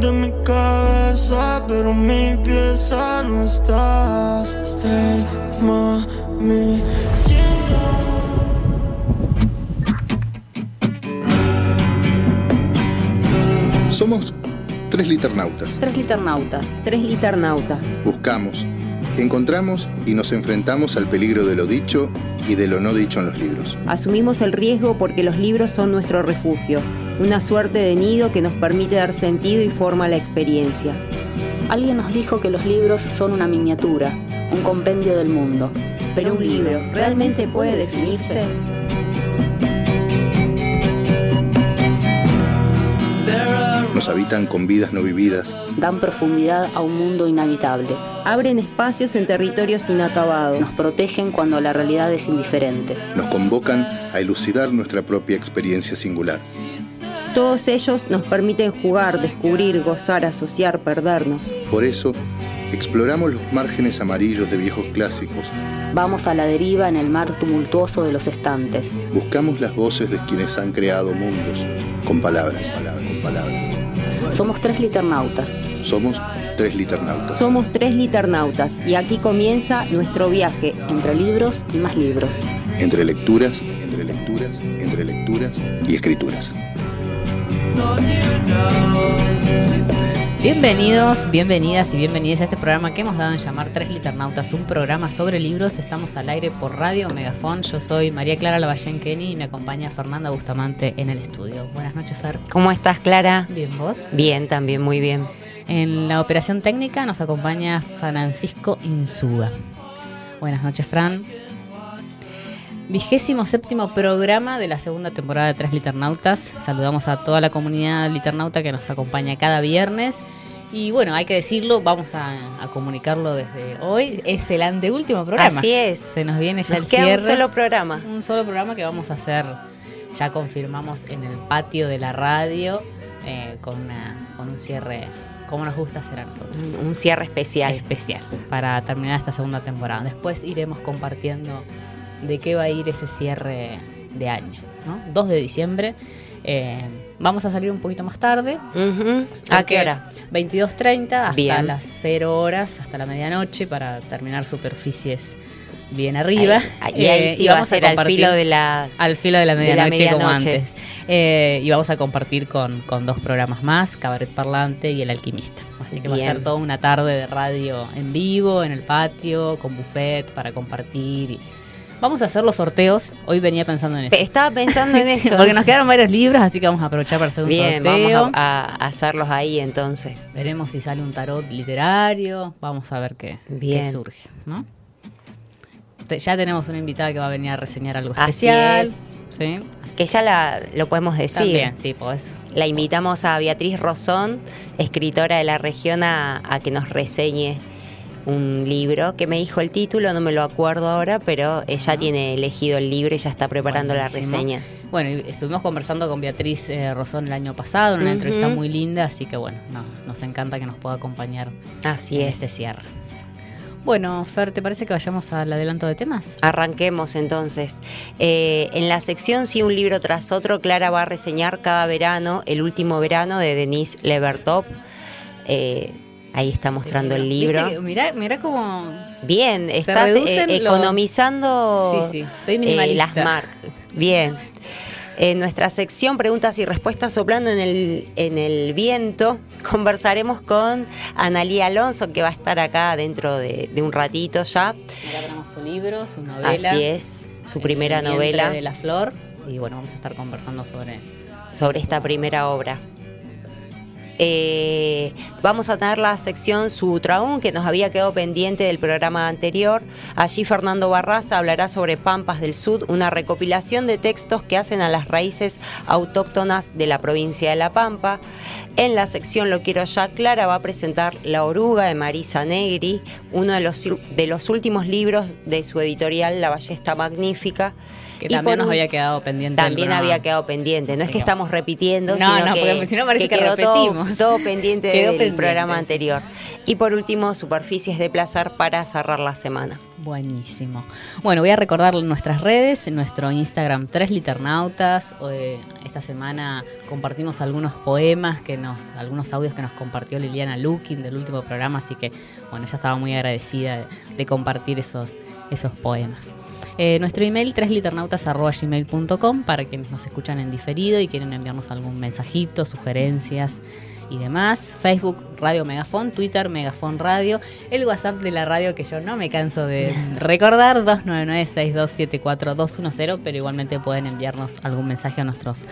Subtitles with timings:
[0.00, 4.58] de mi cabeza, pero mi pieza no estás.
[4.82, 5.26] Hey,
[5.60, 6.82] mami,
[7.14, 7.50] siento.
[13.90, 14.34] Somos
[14.88, 15.78] tres liternautas.
[15.78, 16.66] Tres liternautas.
[16.82, 17.78] Tres liternautas.
[18.04, 18.66] Buscamos,
[19.18, 22.10] encontramos y nos enfrentamos al peligro de lo dicho
[22.48, 23.78] y de lo no dicho en los libros.
[23.86, 26.80] Asumimos el riesgo porque los libros son nuestro refugio,
[27.20, 30.96] una suerte de nido que nos permite dar sentido y forma a la experiencia.
[31.68, 34.16] Alguien nos dijo que los libros son una miniatura,
[34.50, 35.70] un compendio del mundo.
[36.14, 38.46] Pero un libro, ¿realmente puede definirse?
[43.94, 47.88] Nos habitan con vidas no vividas, Dan profundidad a un mundo inhabitable.
[48.24, 50.58] Abren espacios en territorios inacabados.
[50.58, 52.96] Nos protegen cuando la realidad es indiferente.
[53.14, 56.40] nos convocan a elucidar nuestra propia experiencia singular.
[57.34, 61.42] Todos ellos nos permiten jugar, descubrir, gozar, asociar, perdernos.
[61.70, 62.12] Por eso,
[62.72, 65.50] exploramos los márgenes amarillos de viejos clásicos,
[65.92, 68.92] Vamos a la deriva en el mar tumultuoso de los estantes.
[69.12, 71.66] buscamos las voces de quienes han creado mundos,
[72.04, 73.70] con palabras, palabras, con palabras.
[74.30, 75.52] Somos tres liternautas.
[75.82, 76.22] Somos
[76.56, 77.38] tres liternautas.
[77.38, 80.74] Somos tres liternautas y aquí comienza nuestro viaje.
[80.88, 82.36] Entre libros y más libros.
[82.78, 86.54] Entre lecturas, entre lecturas, entre lecturas y escrituras.
[90.42, 94.64] Bienvenidos, bienvenidas y bienvenidas a este programa que hemos dado en llamar Tres Liternautas, un
[94.64, 95.78] programa sobre libros.
[95.78, 97.60] Estamos al aire por Radio Megafón.
[97.62, 101.66] Yo soy María Clara Lavallén Kenny y me acompaña Fernanda Bustamante en el estudio.
[101.74, 102.38] Buenas noches, Fer.
[102.50, 103.46] ¿Cómo estás, Clara?
[103.50, 103.96] Bien, vos.
[104.12, 105.26] Bien, también, muy bien.
[105.68, 109.50] En la operación técnica nos acompaña Francisco Insuga.
[110.40, 111.22] Buenas noches, Fran.
[112.90, 116.52] Vigésimo séptimo programa de la segunda temporada de Tres Liternautas.
[116.64, 120.24] Saludamos a toda la comunidad liternauta que nos acompaña cada viernes.
[120.72, 124.20] Y bueno, hay que decirlo, vamos a, a comunicarlo desde hoy.
[124.24, 125.46] Es el anteúltimo programa.
[125.56, 126.00] Así es.
[126.00, 127.22] Se nos viene ya Nos el queda cierre.
[127.22, 128.02] un solo programa.
[128.08, 129.44] Un solo programa que vamos a hacer,
[130.18, 132.82] ya confirmamos en el patio de la radio,
[133.24, 135.06] eh, con, una- con un cierre
[135.48, 136.56] como nos gusta hacer a nosotros.
[136.56, 137.72] Un- Un cierre especial.
[137.72, 140.02] Especial para terminar esta segunda temporada.
[140.02, 141.62] Después iremos compartiendo
[142.22, 143.78] de qué va a ir ese cierre
[144.14, 144.60] de año.
[144.86, 145.00] ¿no?
[145.12, 145.94] 2 de diciembre.
[146.42, 146.80] Eh,
[147.18, 148.58] vamos a salir un poquito más tarde.
[149.50, 150.10] ¿A qué hora?
[150.32, 151.66] 22.30 hasta Bien.
[151.66, 155.36] las 0 horas, hasta la medianoche, para terminar superficies
[155.90, 156.62] bien arriba.
[156.80, 158.88] Ahí- y ahí Eh, sí y va a vamos ser al filo de la...
[158.96, 160.74] al filo de la de la medianoche, como antes.
[161.08, 165.62] Eh, y vamos a compartir con, con dos programas más, Cabaret Parlante y El Alquimista.
[165.84, 169.58] Así que va a ser toda una tarde de radio en vivo, en el patio,
[169.58, 171.32] con buffet para compartir.
[171.32, 171.40] y-
[172.00, 173.12] Vamos a hacer los sorteos.
[173.26, 174.16] Hoy venía pensando en eso.
[174.16, 175.36] Estaba pensando en eso.
[175.36, 178.20] Porque nos quedaron varios libros, así que vamos a aprovechar para hacer un Bien, sorteo.
[178.22, 180.16] vamos a, a hacerlos ahí entonces.
[180.34, 182.54] Veremos si sale un tarot literario.
[182.60, 183.38] Vamos a ver qué,
[183.90, 184.64] surge, ¿no?
[186.06, 188.86] Te- ya tenemos una invitada que va a venir a reseñar algo Así especial.
[188.86, 189.18] es.
[189.38, 189.62] ¿sí?
[189.96, 191.36] Que ya la, lo podemos decir.
[191.42, 192.32] También, sí, pues.
[192.54, 194.40] La invitamos a Beatriz Rosón,
[194.78, 197.58] escritora de la región, a, a que nos reseñe
[198.26, 202.34] un libro que me dijo el título, no me lo acuerdo ahora, pero ella tiene
[202.34, 204.62] elegido el libro y ya está preparando la reseña.
[204.90, 209.04] Bueno, estuvimos conversando con Beatriz eh, Rosón el año pasado, en una entrevista muy linda,
[209.04, 211.50] así que bueno, no, nos encanta que nos pueda acompañar
[211.84, 212.34] Así en es.
[212.34, 213.00] este cierre.
[213.84, 216.36] Bueno, Fer, ¿te parece que vayamos al adelanto de temas?
[216.42, 217.80] Arranquemos entonces.
[218.18, 222.42] Eh, en la sección Sí, un libro tras otro, Clara va a reseñar cada verano,
[222.44, 224.66] el último verano de Denise Levertop.
[225.46, 225.92] Eh,
[226.32, 227.58] ahí está mostrando el libro.
[227.64, 228.92] ¿Viste que- Mirá, mirá cómo...
[229.22, 233.06] Bien, estás eh, los- economizando Sí, sí, estoy eh, minimalista.
[233.14, 233.56] las marcas.
[233.94, 234.36] Bien.
[235.16, 239.38] En nuestra sección preguntas y respuestas soplando en el, en el viento,
[239.70, 244.74] conversaremos con Analía Alonso, que va a estar acá dentro de, de un ratito ya.
[245.20, 246.70] Tenemos su libro, su novela.
[246.70, 249.12] Así es, su primera novela de la flor.
[249.48, 251.00] Y bueno, vamos a estar conversando sobre...
[251.50, 252.78] sobre esta primera obra.
[254.22, 259.28] Eh, vamos a tener la sección Su Traún, que nos había quedado pendiente del programa
[259.28, 259.82] anterior.
[260.14, 264.90] Allí Fernando Barraza hablará sobre Pampas del Sud, una recopilación de textos que hacen a
[264.90, 268.20] las raíces autóctonas de la provincia de La Pampa.
[268.76, 273.00] En la sección Lo Quiero Ya, Clara va a presentar La Oruga de Marisa Negri,
[273.32, 277.72] uno de los, de los últimos libros de su editorial La Ballesta Magnífica.
[278.20, 279.60] Que Y también nos un- había quedado pendiente.
[279.60, 280.96] También había quedado pendiente.
[280.96, 283.56] No es que estamos repitiendo, No, sino no, que, porque si no parece que quedó
[283.56, 284.18] todo, repetimos.
[284.18, 286.22] todo pendiente del pendiente, programa anterior.
[286.66, 289.80] Y por último, superficies de placer para cerrar la semana.
[289.98, 290.84] Buenísimo.
[291.22, 295.14] Bueno, voy a recordar nuestras redes, nuestro Instagram Tres Liternautas.
[295.30, 301.02] eh, esta semana compartimos algunos poemas que nos, algunos audios que nos compartió Liliana Lukin
[301.02, 302.12] del último programa, así que
[302.50, 303.84] bueno, ella estaba muy agradecida de,
[304.16, 305.10] de compartir esos,
[305.50, 306.34] esos poemas.
[306.78, 312.64] Eh, nuestro email tresliternautas.gmail.com para quienes nos escuchan en diferido y quieren enviarnos algún mensajito,
[312.64, 313.60] sugerencias
[314.08, 314.74] y demás.
[314.80, 319.28] Facebook Radio Megafon, Twitter Megafon Radio, el WhatsApp de la radio que yo no me
[319.28, 325.66] canso de recordar, 299-6274-210, pero igualmente pueden enviarnos algún mensaje a nuestros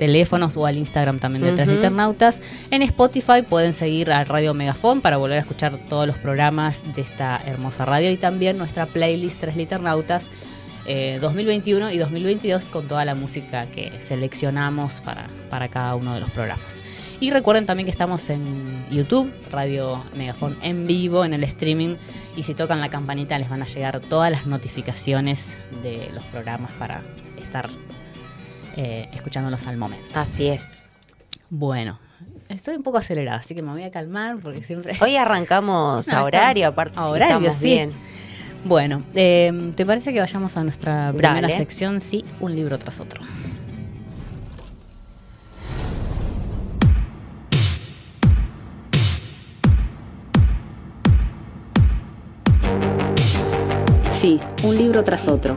[0.00, 1.76] teléfonos o al Instagram también de Tres Ujú.
[1.76, 2.40] Liternautas.
[2.70, 7.02] En Spotify pueden seguir a Radio Megafon para volver a escuchar todos los programas de
[7.02, 10.30] esta hermosa radio y también nuestra playlist Tres Liternautas
[10.86, 16.20] eh, 2021 y 2022 con toda la música que seleccionamos para, para cada uno de
[16.20, 16.80] los programas.
[17.20, 21.96] Y recuerden también que estamos en YouTube, Radio Megafon en vivo, en el streaming.
[22.36, 26.72] Y si tocan la campanita les van a llegar todas las notificaciones de los programas
[26.78, 27.02] para
[27.36, 27.68] estar
[28.76, 30.10] eh, escuchándolos al momento.
[30.14, 30.84] Así es.
[31.48, 31.98] Bueno,
[32.48, 34.96] estoy un poco acelerada, así que me voy a calmar porque siempre...
[35.00, 37.64] Hoy arrancamos No, a horario, aparte a horario, estamos sí.
[37.64, 37.92] bien.
[38.64, 41.56] Bueno, eh, ¿te parece que vayamos a nuestra primera Dale.
[41.56, 42.00] sección?
[42.00, 43.22] Sí, un libro tras otro.
[54.12, 55.56] Sí, un libro tras otro.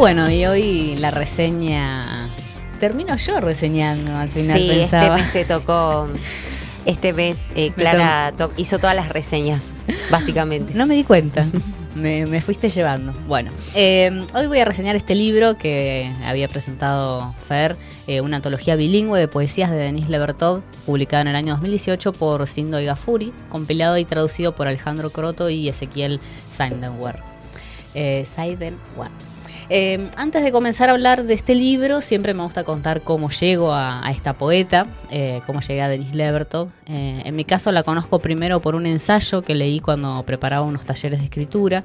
[0.00, 2.30] Bueno, y hoy la reseña...
[2.78, 5.16] Termino yo reseñando al final, sí, pensaba.
[5.16, 6.08] este mes te tocó.
[6.86, 9.74] Este mes eh, Clara to- hizo todas las reseñas,
[10.10, 10.72] básicamente.
[10.74, 11.46] No me di cuenta.
[11.94, 13.12] Me, me fuiste llevando.
[13.28, 17.76] Bueno, eh, hoy voy a reseñar este libro que había presentado Fer,
[18.06, 22.46] eh, una antología bilingüe de poesías de Denis Levertov, publicada en el año 2018 por
[22.46, 26.20] Sindo Gafuri, compilado y traducido por Alejandro Croto y Ezequiel
[26.56, 27.22] Seidenwer.
[27.94, 29.10] Eh, Seidenwer.
[29.72, 33.72] Eh, antes de comenzar a hablar de este libro, siempre me gusta contar cómo llego
[33.72, 36.70] a, a esta poeta, eh, cómo llegué a Denise Levertov.
[36.86, 40.84] Eh, en mi caso la conozco primero por un ensayo que leí cuando preparaba unos
[40.84, 41.84] talleres de escritura.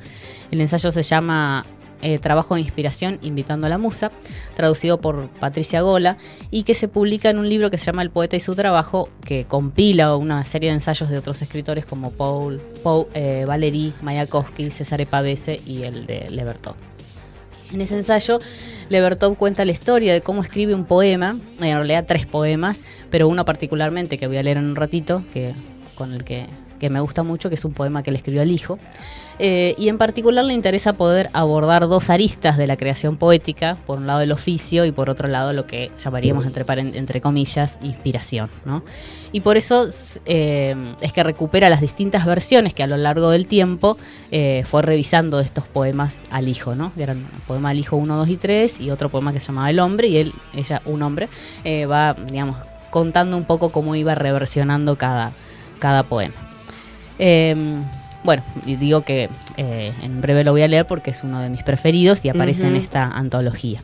[0.49, 1.63] El ensayo se llama
[2.01, 4.11] eh, Trabajo de Inspiración, Invitando a la Musa,
[4.55, 6.17] traducido por Patricia Gola,
[6.49, 9.09] y que se publica en un libro que se llama El Poeta y su Trabajo,
[9.23, 14.71] que compila una serie de ensayos de otros escritores como Paul, Paul eh, Valery, Mayakovsky,
[14.71, 16.94] Cesare Pavese y el de Levertov.
[17.75, 18.39] En ese ensayo,
[18.87, 22.79] Levertov cuenta la historia de cómo escribe un poema, en realidad tres poemas,
[23.09, 25.51] pero uno particularmente que voy a leer en un ratito, que,
[25.95, 26.45] con el que,
[26.79, 28.79] que me gusta mucho, que es un poema que le escribió al hijo.
[29.37, 33.97] Eh, y en particular le interesa poder abordar dos aristas de la creación poética, por
[33.97, 38.49] un lado el oficio y por otro lado lo que llamaríamos entre, comillas inspiración.
[38.63, 38.83] ¿no?
[39.31, 39.87] Y por eso
[40.25, 43.97] eh, es que recupera las distintas versiones que a lo largo del tiempo
[44.31, 46.91] eh, fue revisando estos poemas al hijo, ¿no?
[46.97, 49.79] Eran poema al hijo 1, 2 y 3 y otro poema que se llamaba El
[49.79, 51.27] hombre y él, ella, un hombre,
[51.65, 52.57] va, digamos,
[52.89, 55.33] contando un poco cómo iba reversionando cada,
[55.79, 56.35] cada poema.
[57.19, 57.55] Eh,
[58.25, 61.49] bueno, y digo que eh, en breve lo voy a leer porque es uno de
[61.49, 63.81] mis preferidos y aparece en esta antología.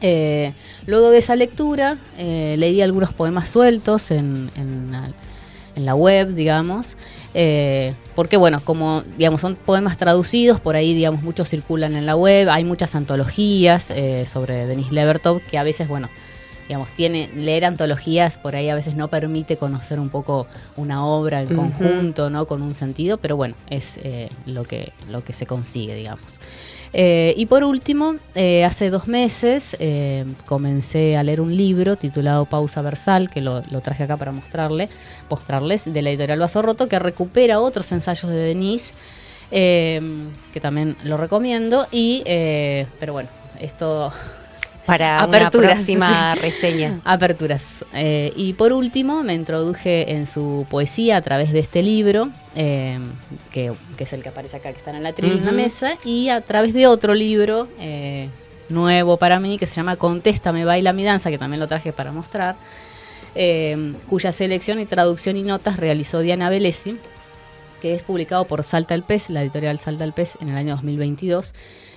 [0.00, 0.52] Eh,
[0.86, 5.08] luego de esa lectura, eh, leí algunos poemas sueltos en, en la,
[5.78, 6.96] en la web, digamos,
[7.34, 12.16] eh, porque bueno, como digamos son poemas traducidos, por ahí digamos muchos circulan en la
[12.16, 16.08] web, hay muchas antologías eh, sobre Denis Levertov que a veces, bueno,
[16.68, 20.46] digamos, tiene, leer antologías por ahí a veces no permite conocer un poco
[20.76, 22.46] una obra en conjunto, ¿no?
[22.46, 26.38] Con un sentido, pero bueno, es eh, lo, que, lo que se consigue, digamos.
[26.92, 32.46] Eh, y por último, eh, hace dos meses eh, comencé a leer un libro titulado
[32.46, 34.88] Pausa Versal, que lo, lo traje acá para mostrarle,
[35.28, 38.94] mostrarles, de la editorial Vaso Roto, que recupera otros ensayos de Denise,
[39.50, 41.86] que también lo recomiendo.
[41.90, 44.12] Y, pero bueno, esto
[44.88, 46.40] para Aperturas, una próxima sí.
[46.40, 47.00] reseña.
[47.04, 47.84] Aperturas.
[47.92, 52.98] Eh, y por último, me introduje en su poesía a través de este libro, eh,
[53.52, 55.98] que, que es el que aparece acá, que está en la tril en la mesa,
[56.06, 58.30] y a través de otro libro eh,
[58.70, 62.10] nuevo para mí, que se llama Contéstame, baila mi danza, que también lo traje para
[62.10, 62.56] mostrar,
[64.08, 66.96] cuya selección y traducción y notas realizó Diana Velesi,
[67.82, 70.74] que es publicado por Salta el Pez, la editorial Salta el Pez, en el año
[70.76, 71.52] 2022.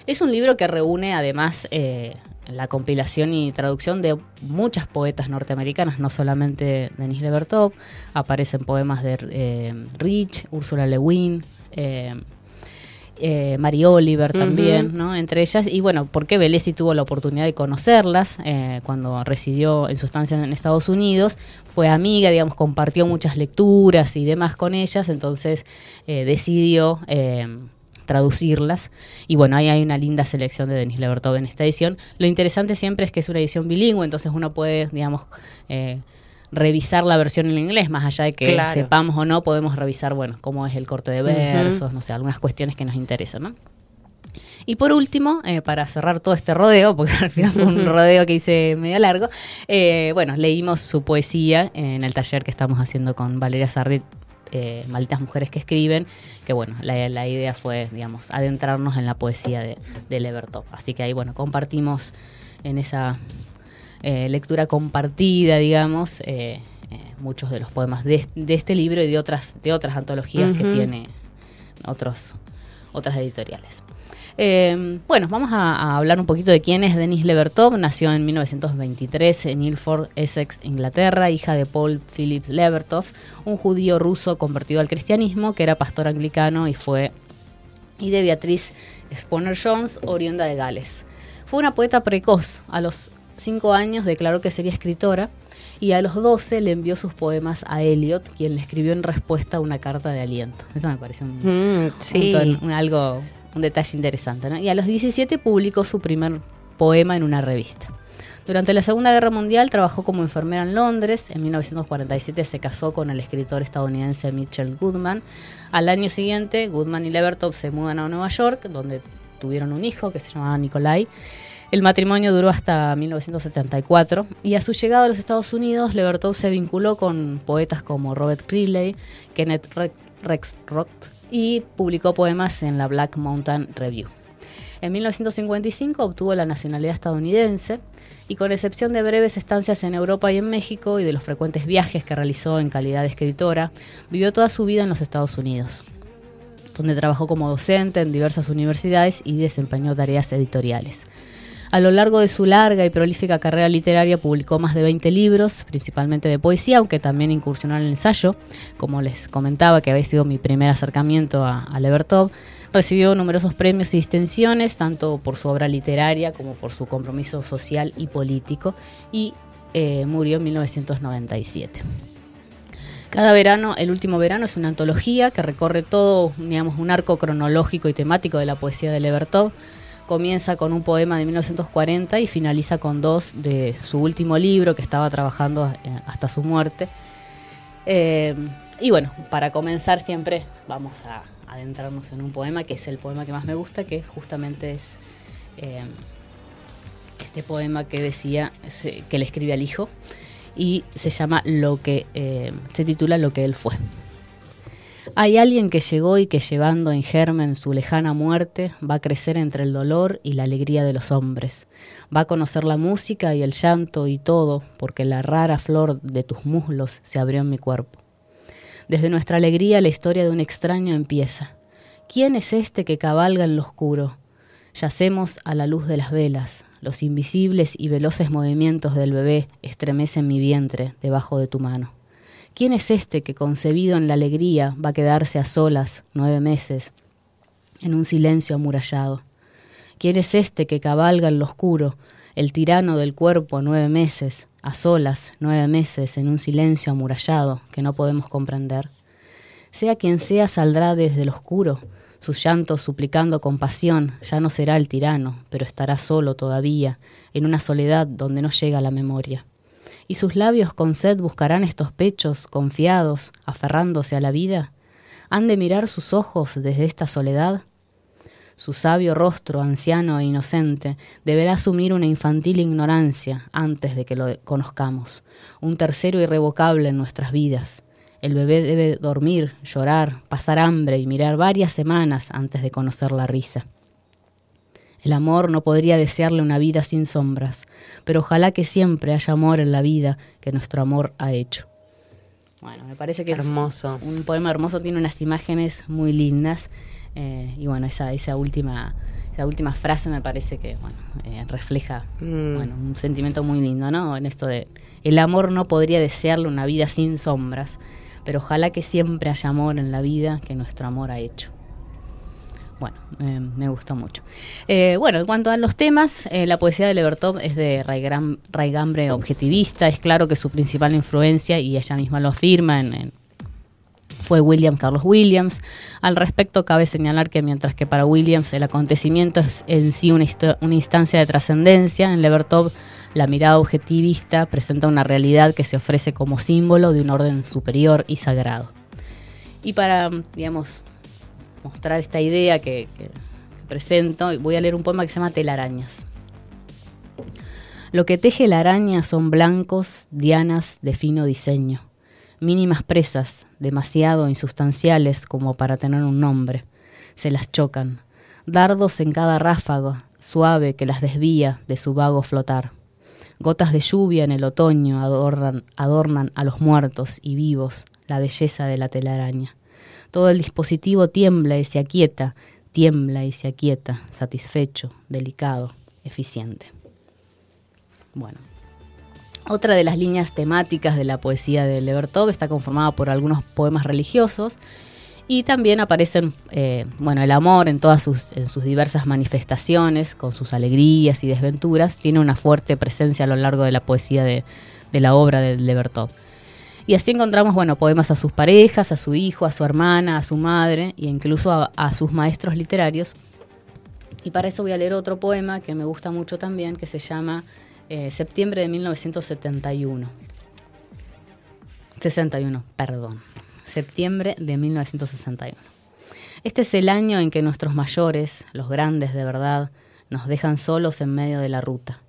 [0.07, 2.17] Es un libro que reúne además eh,
[2.51, 7.74] la compilación y traducción de muchas poetas norteamericanas, no solamente Denise Levertov,
[8.13, 12.13] aparecen poemas de eh, Rich, Ursula Le Guin, eh,
[13.22, 14.98] eh, Mary Oliver también.
[14.98, 15.15] ¿no?
[15.15, 15.67] Entre ellas.
[15.67, 20.43] Y bueno, porque Velesi tuvo la oportunidad de conocerlas eh, cuando residió en su estancia
[20.43, 21.38] en Estados Unidos.
[21.67, 25.65] Fue amiga, digamos, compartió muchas lecturas y demás con ellas, entonces
[26.08, 27.48] eh, decidió eh,
[28.11, 28.91] traducirlas.
[29.27, 31.97] Y bueno, ahí hay una linda selección de Denis Levertov en esta edición.
[32.17, 35.27] Lo interesante siempre es que es una edición bilingüe, entonces uno puede, digamos,
[35.69, 35.99] eh,
[36.51, 38.73] revisar la versión en inglés, más allá de que Claro.
[38.73, 42.39] sepamos o no, podemos revisar, bueno, cómo es el corte de versos, no sé, algunas
[42.39, 43.55] cuestiones que nos interesan, ¿no?
[44.65, 48.25] Y por último, eh, para cerrar todo este rodeo, porque al final fue un rodeo
[48.25, 49.29] que hice medio largo,
[49.69, 54.01] eh, bueno, leímos su poesía en el taller que estamos haciendo con Valeria Sarri,
[54.51, 56.08] eh, Malditas Mujeres que Escriben,
[56.46, 59.77] que bueno, la, la idea fue, digamos, adentrarnos en la poesía de,
[60.10, 60.63] de Levertov.
[60.72, 62.13] Así que ahí, bueno, compartimos
[62.63, 63.17] en esa
[64.03, 66.62] eh, lectura compartida, digamos, eh,
[67.20, 70.63] muchos de los poemas de, de este libro y de otras, de otras antologías que
[70.63, 71.08] tiene
[71.86, 72.34] otros,
[72.93, 73.84] otras editoriales.
[74.43, 77.77] Eh, bueno, vamos a, a hablar un poquito de quién es Denis Levertov.
[77.77, 83.05] Nació en 1923 en Ilford, Essex, Inglaterra, hija de Paul Phillips Levertov,
[83.45, 87.12] un judío ruso convertido al cristianismo que era pastor anglicano y fue
[88.00, 88.74] y de Beatriz
[89.15, 91.05] Spooner Jones, oriunda de Gales.
[91.45, 92.63] Fue una poeta precoz.
[92.67, 95.29] A los cinco años declaró que sería escritora
[95.79, 99.60] y a los 12 le envió sus poemas a Eliot, quien le escribió en respuesta
[99.60, 100.65] una carta de aliento.
[100.74, 102.33] Eso me parece un, Mm, sí.
[102.33, 103.21] un ton- un algo,
[103.55, 104.50] un detalle interesante.
[104.50, 104.58] ¿no?
[104.58, 106.39] Y a los 17 publicó su primer
[106.77, 107.88] poema en una revista.
[108.48, 111.27] Durante la Segunda Guerra Mundial trabajó como enfermera en Londres.
[111.29, 115.22] En 1947 se casó con el escritor estadounidense Mitchell Goodman.
[115.72, 119.01] Al año siguiente, Goodman y Levertov se mudan a Nueva York, donde
[119.39, 121.08] tuvieron un hijo que se llamaba Nikolai.
[121.72, 126.50] El matrimonio duró hasta 1974 y a su llegada a los Estados Unidos, Levertov se
[126.50, 128.96] vinculó con poetas como Robert Creeley,
[129.36, 129.91] Kenneth Re-
[130.24, 130.89] Rexroth
[131.31, 134.09] y publicó poemas en la Black Mountain Review.
[134.81, 137.79] En 1955 obtuvo la nacionalidad estadounidense
[138.27, 141.65] y con excepción de breves estancias en Europa y en México y de los frecuentes
[141.65, 143.71] viajes que realizó en calidad de escritora,
[144.09, 145.85] vivió toda su vida en los Estados Unidos,
[146.75, 151.11] donde trabajó como docente en diversas universidades y desempeñó tareas editoriales.
[151.71, 155.63] A lo largo de su larga y prolífica carrera literaria publicó más de 20 libros,
[155.63, 158.35] principalmente de poesía, aunque también incursionó en el ensayo,
[158.75, 162.29] como les comentaba que había sido mi primer acercamiento a, a Levertov.
[162.73, 167.93] Recibió numerosos premios y distinciones, tanto por su obra literaria como por su compromiso social
[167.95, 168.75] y político,
[169.13, 169.33] y
[169.73, 171.81] eh, murió en 1997.
[173.09, 177.87] Cada verano, el último verano, es una antología que recorre todo, digamos, un arco cronológico
[177.87, 179.51] y temático de la poesía de Levertov.
[180.11, 184.81] Comienza con un poema de 1940 y finaliza con dos de su último libro que
[184.81, 186.89] estaba trabajando eh, hasta su muerte.
[187.85, 188.35] Eh,
[188.81, 193.25] y bueno, para comenzar siempre vamos a adentrarnos en un poema que es el poema
[193.25, 194.97] que más me gusta, que justamente es
[195.55, 195.85] eh,
[197.23, 198.51] este poema que decía
[199.09, 199.87] que le escribe al hijo
[200.57, 202.05] y se llama lo que
[202.73, 203.77] se titula lo que él fue.
[205.15, 209.38] Hay alguien que llegó y que llevando en germen su lejana muerte va a crecer
[209.38, 211.67] entre el dolor y la alegría de los hombres.
[212.15, 216.22] Va a conocer la música y el llanto y todo, porque la rara flor de
[216.24, 218.00] tus muslos se abrió en mi cuerpo.
[218.88, 221.55] Desde nuestra alegría la historia de un extraño empieza.
[222.08, 224.17] ¿Quién es este que cabalga en lo oscuro?
[224.75, 226.65] Yacemos a la luz de las velas.
[226.79, 232.00] Los invisibles y veloces movimientos del bebé estremecen mi vientre debajo de tu mano.
[232.61, 236.93] ¿Quién es este que concebido en la alegría va a quedarse a solas nueve meses
[237.81, 239.23] en un silencio amurallado?
[239.97, 241.97] ¿Quién es este que cabalga en lo oscuro,
[242.35, 247.81] el tirano del cuerpo nueve meses, a solas nueve meses en un silencio amurallado que
[247.81, 248.91] no podemos comprender?
[249.71, 251.79] Sea quien sea, saldrá desde el oscuro,
[252.19, 256.99] sus llantos suplicando compasión, ya no será el tirano, pero estará solo todavía,
[257.33, 259.47] en una soledad donde no llega la memoria.
[260.11, 264.73] ¿Y sus labios con sed buscarán estos pechos, confiados, aferrándose a la vida?
[265.29, 267.61] ¿Han de mirar sus ojos desde esta soledad?
[268.57, 274.37] Su sabio rostro, anciano e inocente, deberá asumir una infantil ignorancia antes de que lo
[274.43, 275.23] conozcamos,
[275.61, 277.81] un tercero irrevocable en nuestras vidas.
[278.21, 283.27] El bebé debe dormir, llorar, pasar hambre y mirar varias semanas antes de conocer la
[283.27, 283.65] risa.
[285.03, 287.65] El amor no podría desearle una vida sin sombras,
[288.03, 291.67] pero ojalá que siempre haya amor en la vida que nuestro amor ha hecho.
[292.62, 293.96] Bueno, me parece que hermoso.
[293.96, 296.70] es un poema hermoso, tiene unas imágenes muy lindas
[297.15, 298.96] eh, y bueno, esa, esa última
[299.34, 302.55] esa última frase me parece que bueno, eh, refleja Mm.
[302.55, 304.15] bueno, un sentimiento muy lindo, ¿no?
[304.17, 304.67] En esto de
[305.03, 307.79] el amor no podría desearle una vida sin sombras,
[308.24, 311.50] pero ojalá que siempre haya amor en la vida que nuestro amor ha hecho.
[312.81, 314.23] Bueno, eh, me gustó mucho.
[314.67, 318.39] Eh, bueno, en cuanto a los temas, eh, la poesía de Levertov es de raigram-
[318.51, 319.88] raigambre objetivista.
[319.88, 322.83] Es claro que su principal influencia, y ella misma lo afirma,
[324.23, 325.61] fue William Carlos Williams.
[326.01, 330.25] Al respecto, cabe señalar que mientras que para Williams el acontecimiento es en sí una,
[330.61, 332.71] una instancia de trascendencia, en Levertov
[333.13, 338.05] la mirada objetivista presenta una realidad que se ofrece como símbolo de un orden superior
[338.07, 338.71] y sagrado.
[339.63, 340.83] Y para, digamos,
[341.63, 343.11] mostrar esta idea que, que-
[343.67, 346.05] presento, voy a leer un poema que se llama Telarañas.
[347.91, 351.81] Lo que teje la araña son blancos, dianas de fino diseño,
[352.39, 356.65] mínimas presas, demasiado insustanciales como para tener un nombre.
[357.15, 357.99] Se las chocan,
[358.45, 362.71] dardos en cada ráfaga, suave que las desvía de su vago flotar.
[363.39, 368.65] Gotas de lluvia en el otoño adornan, adornan a los muertos y vivos la belleza
[368.67, 369.55] de la telaraña.
[370.11, 372.35] Todo el dispositivo tiembla y se aquieta,
[372.71, 376.71] tiembla y se aquieta, satisfecho, delicado, eficiente.
[378.13, 378.39] Bueno.
[379.49, 383.85] Otra de las líneas temáticas de la poesía de Levertov está conformada por algunos poemas
[383.85, 384.57] religiosos
[385.27, 391.23] y también aparecen, eh, bueno, el amor en todas sus, diversas manifestaciones, con sus alegrías
[391.23, 394.43] y desventuras, tiene una fuerte presencia a lo largo de la poesía de,
[394.91, 396.09] de la obra de Levertov.
[396.91, 400.24] Y así encontramos, bueno, poemas a sus parejas, a su hijo, a su hermana, a
[400.24, 403.13] su madre e incluso a, sus maestros literarios.
[404.25, 407.00] Y para eso voy a leer otro poema que me gusta mucho también, que se
[407.00, 407.45] llama
[407.88, 410.10] eh, Septiembre de 1971.
[412.01, 413.21] 61, perdón.
[413.63, 415.55] Septiembre de 1961.
[416.43, 419.71] Este es el año en que nuestros mayores, los grandes de verdad,
[420.10, 422.01] nos dejan solos en medio de la ruta.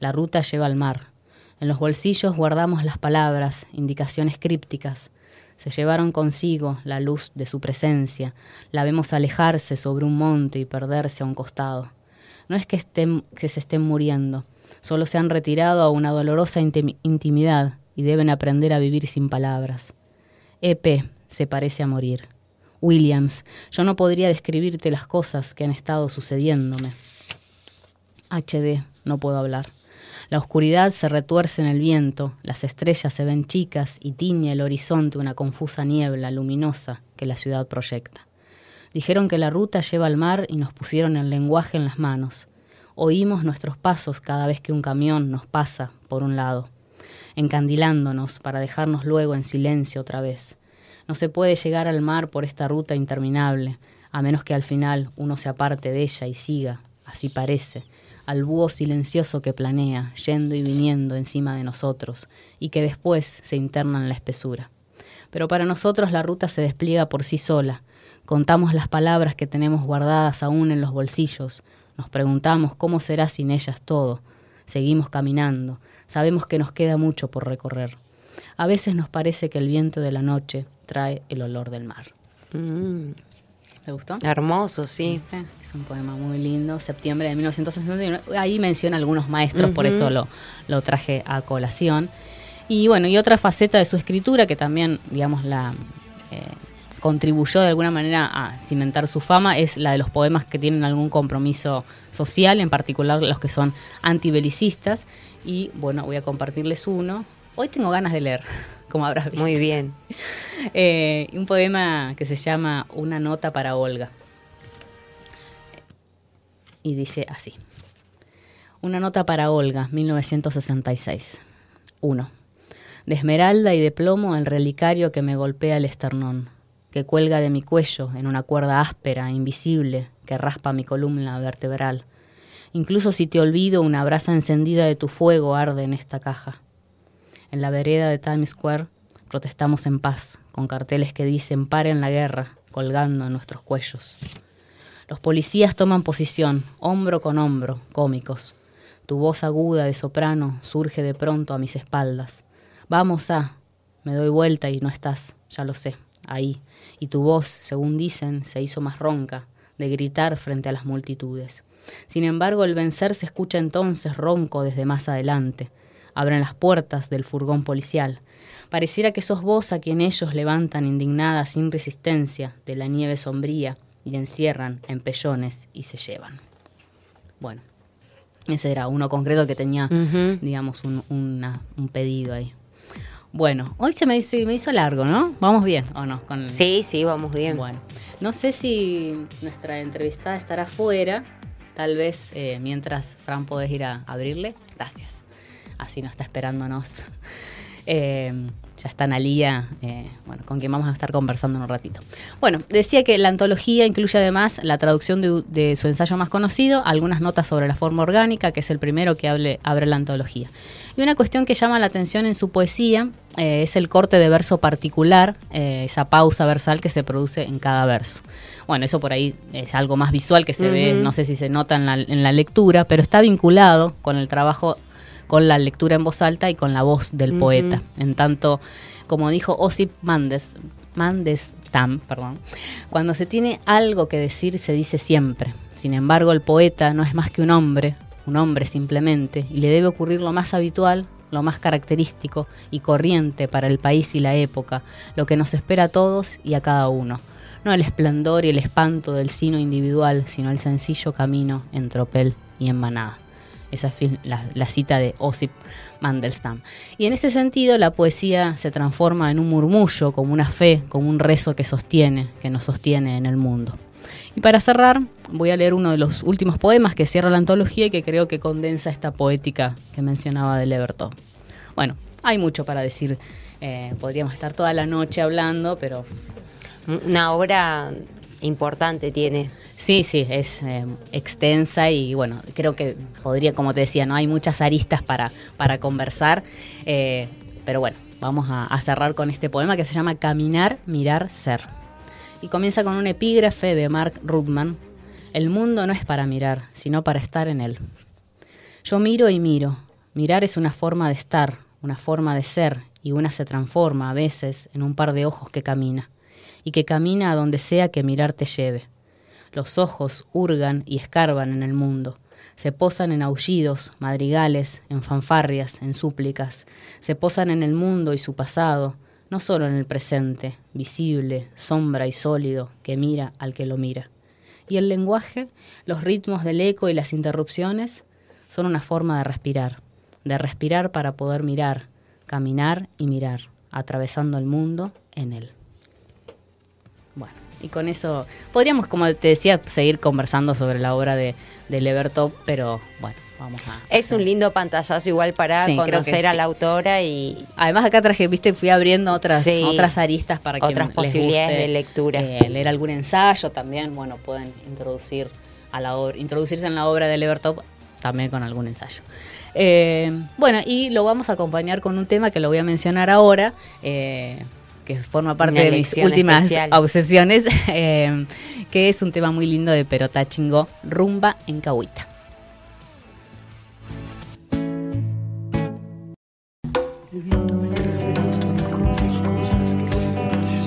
[0.00, 1.15] La ruta lleva al mar.
[1.60, 5.10] En los bolsillos guardamos las palabras, indicaciones crípticas.
[5.56, 8.34] Se llevaron consigo la luz de su presencia.
[8.72, 11.90] La vemos alejarse sobre un monte y perderse a un costado.
[12.48, 14.44] No es que, estén, que se estén muriendo,
[14.80, 19.28] solo se han retirado a una dolorosa intim- intimidad y deben aprender a vivir sin
[19.28, 19.94] palabras.
[20.60, 22.28] EP se parece a morir.
[22.82, 26.92] Williams, yo no podría describirte las cosas que han estado sucediéndome.
[28.30, 29.66] HD, no puedo hablar.
[30.28, 34.60] La oscuridad se retuerce en el viento, las estrellas se ven chicas y tiñe el
[34.60, 38.26] horizonte una confusa niebla luminosa que la ciudad proyecta.
[38.92, 42.48] Dijeron que la ruta lleva al mar y nos pusieron el lenguaje en las manos.
[42.96, 46.70] Oímos nuestros pasos cada vez que un camión nos pasa por un lado,
[47.36, 50.58] encandilándonos para dejarnos luego en silencio otra vez.
[51.06, 53.78] No se puede llegar al mar por esta ruta interminable,
[54.10, 57.84] a menos que al final uno se aparte de ella y siga, así parece,
[58.26, 63.56] al búho silencioso que planea, yendo y viniendo encima de nosotros, y que después se
[63.56, 64.70] interna en la espesura.
[65.30, 67.82] Pero para nosotros la ruta se despliega por sí sola.
[68.24, 71.62] Contamos las palabras que tenemos guardadas aún en los bolsillos.
[71.96, 74.20] Nos preguntamos cómo será sin ellas todo.
[74.66, 75.78] Seguimos caminando.
[76.08, 77.96] Sabemos que nos queda mucho por recorrer.
[78.56, 82.06] A veces nos parece que el viento de la noche trae el olor del mar.
[82.52, 83.10] Mm,
[83.86, 84.18] ¿Te gustó?
[84.20, 85.12] hermoso, sí.
[85.12, 85.44] ¿Viste?
[85.62, 88.36] Es un poema muy lindo, septiembre de 1961.
[88.36, 90.26] Ahí menciona algunos maestros, por eso lo,
[90.66, 92.08] lo traje a colación.
[92.66, 95.72] Y bueno, y otra faceta de su escritura que también, digamos, la
[96.32, 96.42] eh,
[96.98, 100.82] contribuyó de alguna manera a cimentar su fama es la de los poemas que tienen
[100.82, 103.72] algún compromiso social, en particular los que son
[104.02, 105.06] antibelicistas.
[105.44, 107.24] Y bueno, voy a compartirles uno.
[107.54, 108.42] Hoy tengo ganas de leer,
[108.88, 109.42] como habrás visto.
[109.42, 109.94] Muy bien.
[110.74, 114.10] Eh, un poema que se llama Una nota para Olga.
[116.82, 117.54] Y dice así.
[118.80, 121.40] Una nota para Olga, 1966.
[122.00, 122.30] 1.
[123.04, 126.48] De esmeralda y de plomo el relicario que me golpea el esternón,
[126.90, 132.04] que cuelga de mi cuello en una cuerda áspera, invisible, que raspa mi columna vertebral.
[132.72, 136.60] Incluso si te olvido, una brasa encendida de tu fuego arde en esta caja.
[137.50, 138.86] En la vereda de Times Square
[139.28, 144.18] protestamos en paz, con carteles que dicen paren la guerra, colgando en nuestros cuellos.
[145.08, 148.54] Los policías toman posición, hombro con hombro, cómicos.
[149.06, 152.44] Tu voz aguda de soprano surge de pronto a mis espaldas.
[152.88, 153.56] Vamos a.
[154.02, 155.94] Me doy vuelta y no estás, ya lo sé,
[156.26, 156.60] ahí.
[156.98, 159.46] Y tu voz, según dicen, se hizo más ronca,
[159.78, 161.62] de gritar frente a las multitudes.
[162.08, 165.70] Sin embargo, el vencer se escucha entonces ronco desde más adelante.
[166.16, 168.20] Abren las puertas del furgón policial.
[168.70, 173.76] Pareciera que sos vos a quien ellos levantan indignada sin resistencia de la nieve sombría
[174.04, 176.40] y encierran en pellones y se llevan.
[177.38, 177.60] Bueno,
[178.48, 179.88] ese era uno concreto que tenía,
[180.40, 182.52] digamos, un, un pedido ahí.
[183.36, 185.34] Bueno, hoy se me, hizo, me hizo largo, ¿no?
[185.40, 186.22] ¿Vamos bien o no?
[186.22, 187.58] Con Sí, sí, vamos bien.
[187.58, 187.80] Bueno,
[188.22, 191.22] no sé si nuestra entrevistada estará fuera,
[191.74, 194.54] tal vez eh, mientras Fran podés ir a abrirle.
[194.76, 195.15] Gracias.
[195.78, 197.02] Así no está esperándonos.
[197.88, 198.32] Eh,
[198.82, 202.00] ya está Analía, eh, bueno, con quien vamos a estar conversando en un ratito.
[202.40, 207.20] Bueno, decía que la antología incluye además la traducción de, su ensayo más conocido, algunas
[207.20, 210.48] notas sobre la forma orgánica, que es el primero que abre la antología.
[210.96, 214.28] Y una cuestión que llama la atención en su poesía eh, es el corte de
[214.28, 218.22] verso particular, eh, esa pausa versal que se produce en cada verso.
[218.66, 221.48] Bueno, eso por ahí es algo más visual que se ve, no sé si se
[221.48, 224.78] nota en la, en la lectura, pero está vinculado con el trabajo
[225.26, 227.82] con la lectura en voz alta y con la voz del poeta.
[227.96, 228.60] En tanto,
[229.06, 230.56] como dijo Osip Mandes,
[230.96, 232.38] Mandestam, perdón,
[232.90, 235.54] cuando se tiene algo que decir se dice siempre.
[235.72, 239.68] Sin embargo, el poeta no es más que un hombre, un hombre simplemente, y le
[239.68, 244.34] debe ocurrir lo más habitual, lo más característico y corriente para el país y la
[244.34, 244.82] época,
[245.16, 247.20] lo que nos espera a todos y a cada uno.
[247.64, 252.34] No el esplendor y el espanto del sino individual, sino el sencillo camino en tropel
[252.58, 253.18] y en manada.
[253.70, 255.50] Esa es la, cita de Osip
[256.00, 256.62] Mandelstam.
[256.98, 261.08] Y en ese sentido la poesía se transforma en un murmullo, como una fe, como
[261.08, 263.76] un rezo que sostiene, que nos sostiene en el mundo.
[264.34, 265.00] Y para cerrar,
[265.32, 268.28] voy a leer uno de los últimos poemas que cierra la antología y que creo
[268.28, 271.10] que condensa esta poética que mencionaba de Levertov.
[271.74, 273.18] Bueno, hay mucho para decir.
[273.60, 276.04] Eh, podríamos estar toda la noche hablando, pero...
[277.04, 277.90] Una obra
[278.40, 279.50] importante tiene.
[279.76, 284.26] Sí, sí, es eh, extensa y bueno, creo que podría, como te decía, no hay
[284.26, 286.42] muchas aristas para, para conversar,
[286.86, 287.28] eh,
[287.64, 291.62] pero bueno, vamos a, cerrar con este poema que se llama Caminar, Mirar, Ser.
[292.42, 294.76] Y comienza con un epígrafe de Mark Rudman.
[295.32, 297.78] El mundo no es para mirar, sino para estar en él.
[298.84, 299.78] Yo miro y miro.
[300.14, 304.14] Mirar es una forma de estar, una forma de ser, y una se transforma a
[304.14, 306.10] veces en un par de ojos que camina,
[306.66, 308.82] y que camina a donde sea que mirar te lleve
[309.56, 312.18] los ojos hurgan y escarban en el mundo.
[312.56, 316.66] Se posan en aullidos, madrigales, en fanfarrias, en súplicas.
[317.00, 318.96] Se posan en el mundo y su pasado,
[319.30, 324.10] no solo en el presente, visible, sombra y sólido, que mira al que lo mira.
[324.68, 325.48] Y el lenguaje,
[325.86, 328.04] los ritmos del eco y las interrupciones
[328.48, 329.80] son una forma de respirar,
[330.24, 331.86] de respirar para poder mirar,
[332.26, 335.55] caminar y mirar, atravesando el mundo en él.
[337.62, 341.34] Y con eso podríamos, como te decía, seguir conversando sobre la obra de,
[341.68, 343.80] de Levertov, pero bueno, vamos a...
[343.88, 347.46] Es un lindo pantallazo igual para conocer a la autora y...
[347.56, 352.20] Además acá traje, viste, fui abriendo otras, otras aristas para que Otras posibilidades de lectura.
[352.20, 355.28] Eh, leer algún ensayo también, bueno, pueden introducir
[355.72, 357.62] a la obra, introducirse en la obra de Levertov
[358.00, 359.02] también con algún ensayo.
[359.54, 363.08] Eh, bueno, y lo vamos a acompañar con un tema que lo voy a mencionar
[363.10, 364.38] ahora, eh,
[364.86, 368.24] que forma parte de mis últimas obsesiones, eh,
[368.70, 372.08] que es un tema muy lindo de Perota Chingó, Rumba en Cahuita.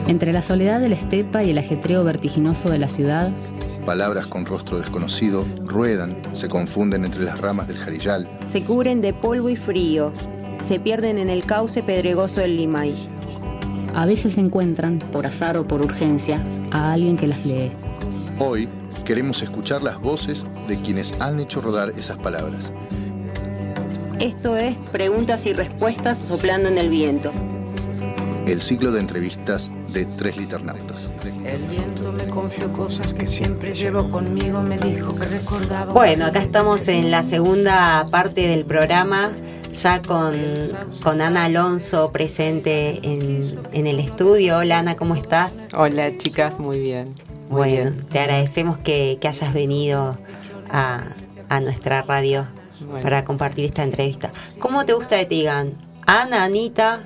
[0.07, 3.31] Entre la soledad de la estepa y el ajetreo vertiginoso de la ciudad,
[3.85, 8.27] palabras con rostro desconocido ruedan, se confunden entre las ramas del jarillal.
[8.47, 10.11] Se cubren de polvo y frío,
[10.65, 12.95] se pierden en el cauce pedregoso del Limay
[13.93, 17.71] a veces encuentran, por azar o por urgencia, a alguien que las lee.
[18.39, 18.67] Hoy
[19.05, 22.71] queremos escuchar las voces de quienes han hecho rodar esas palabras.
[24.19, 27.31] Esto es Preguntas y Respuestas soplando en el viento.
[28.47, 31.09] El ciclo de entrevistas de Tres Liternautas.
[31.45, 35.93] El viento me confió cosas que siempre llevo conmigo, me dijo que recordaba.
[35.93, 39.31] Bueno, acá estamos en la segunda parte del programa
[39.73, 40.35] ya con,
[41.03, 44.57] con Ana Alonso presente en, en, el estudio.
[44.57, 45.53] Hola Ana, ¿cómo estás?
[45.75, 47.15] Hola chicas, muy bien.
[47.49, 50.17] bueno, te agradecemos que, que, hayas venido
[50.69, 51.03] a,
[51.49, 52.47] a nuestra radio
[53.01, 54.31] para compartir esta entrevista.
[54.59, 55.73] ¿Cómo te gusta que te digan?
[56.05, 57.03] Ana, Anita.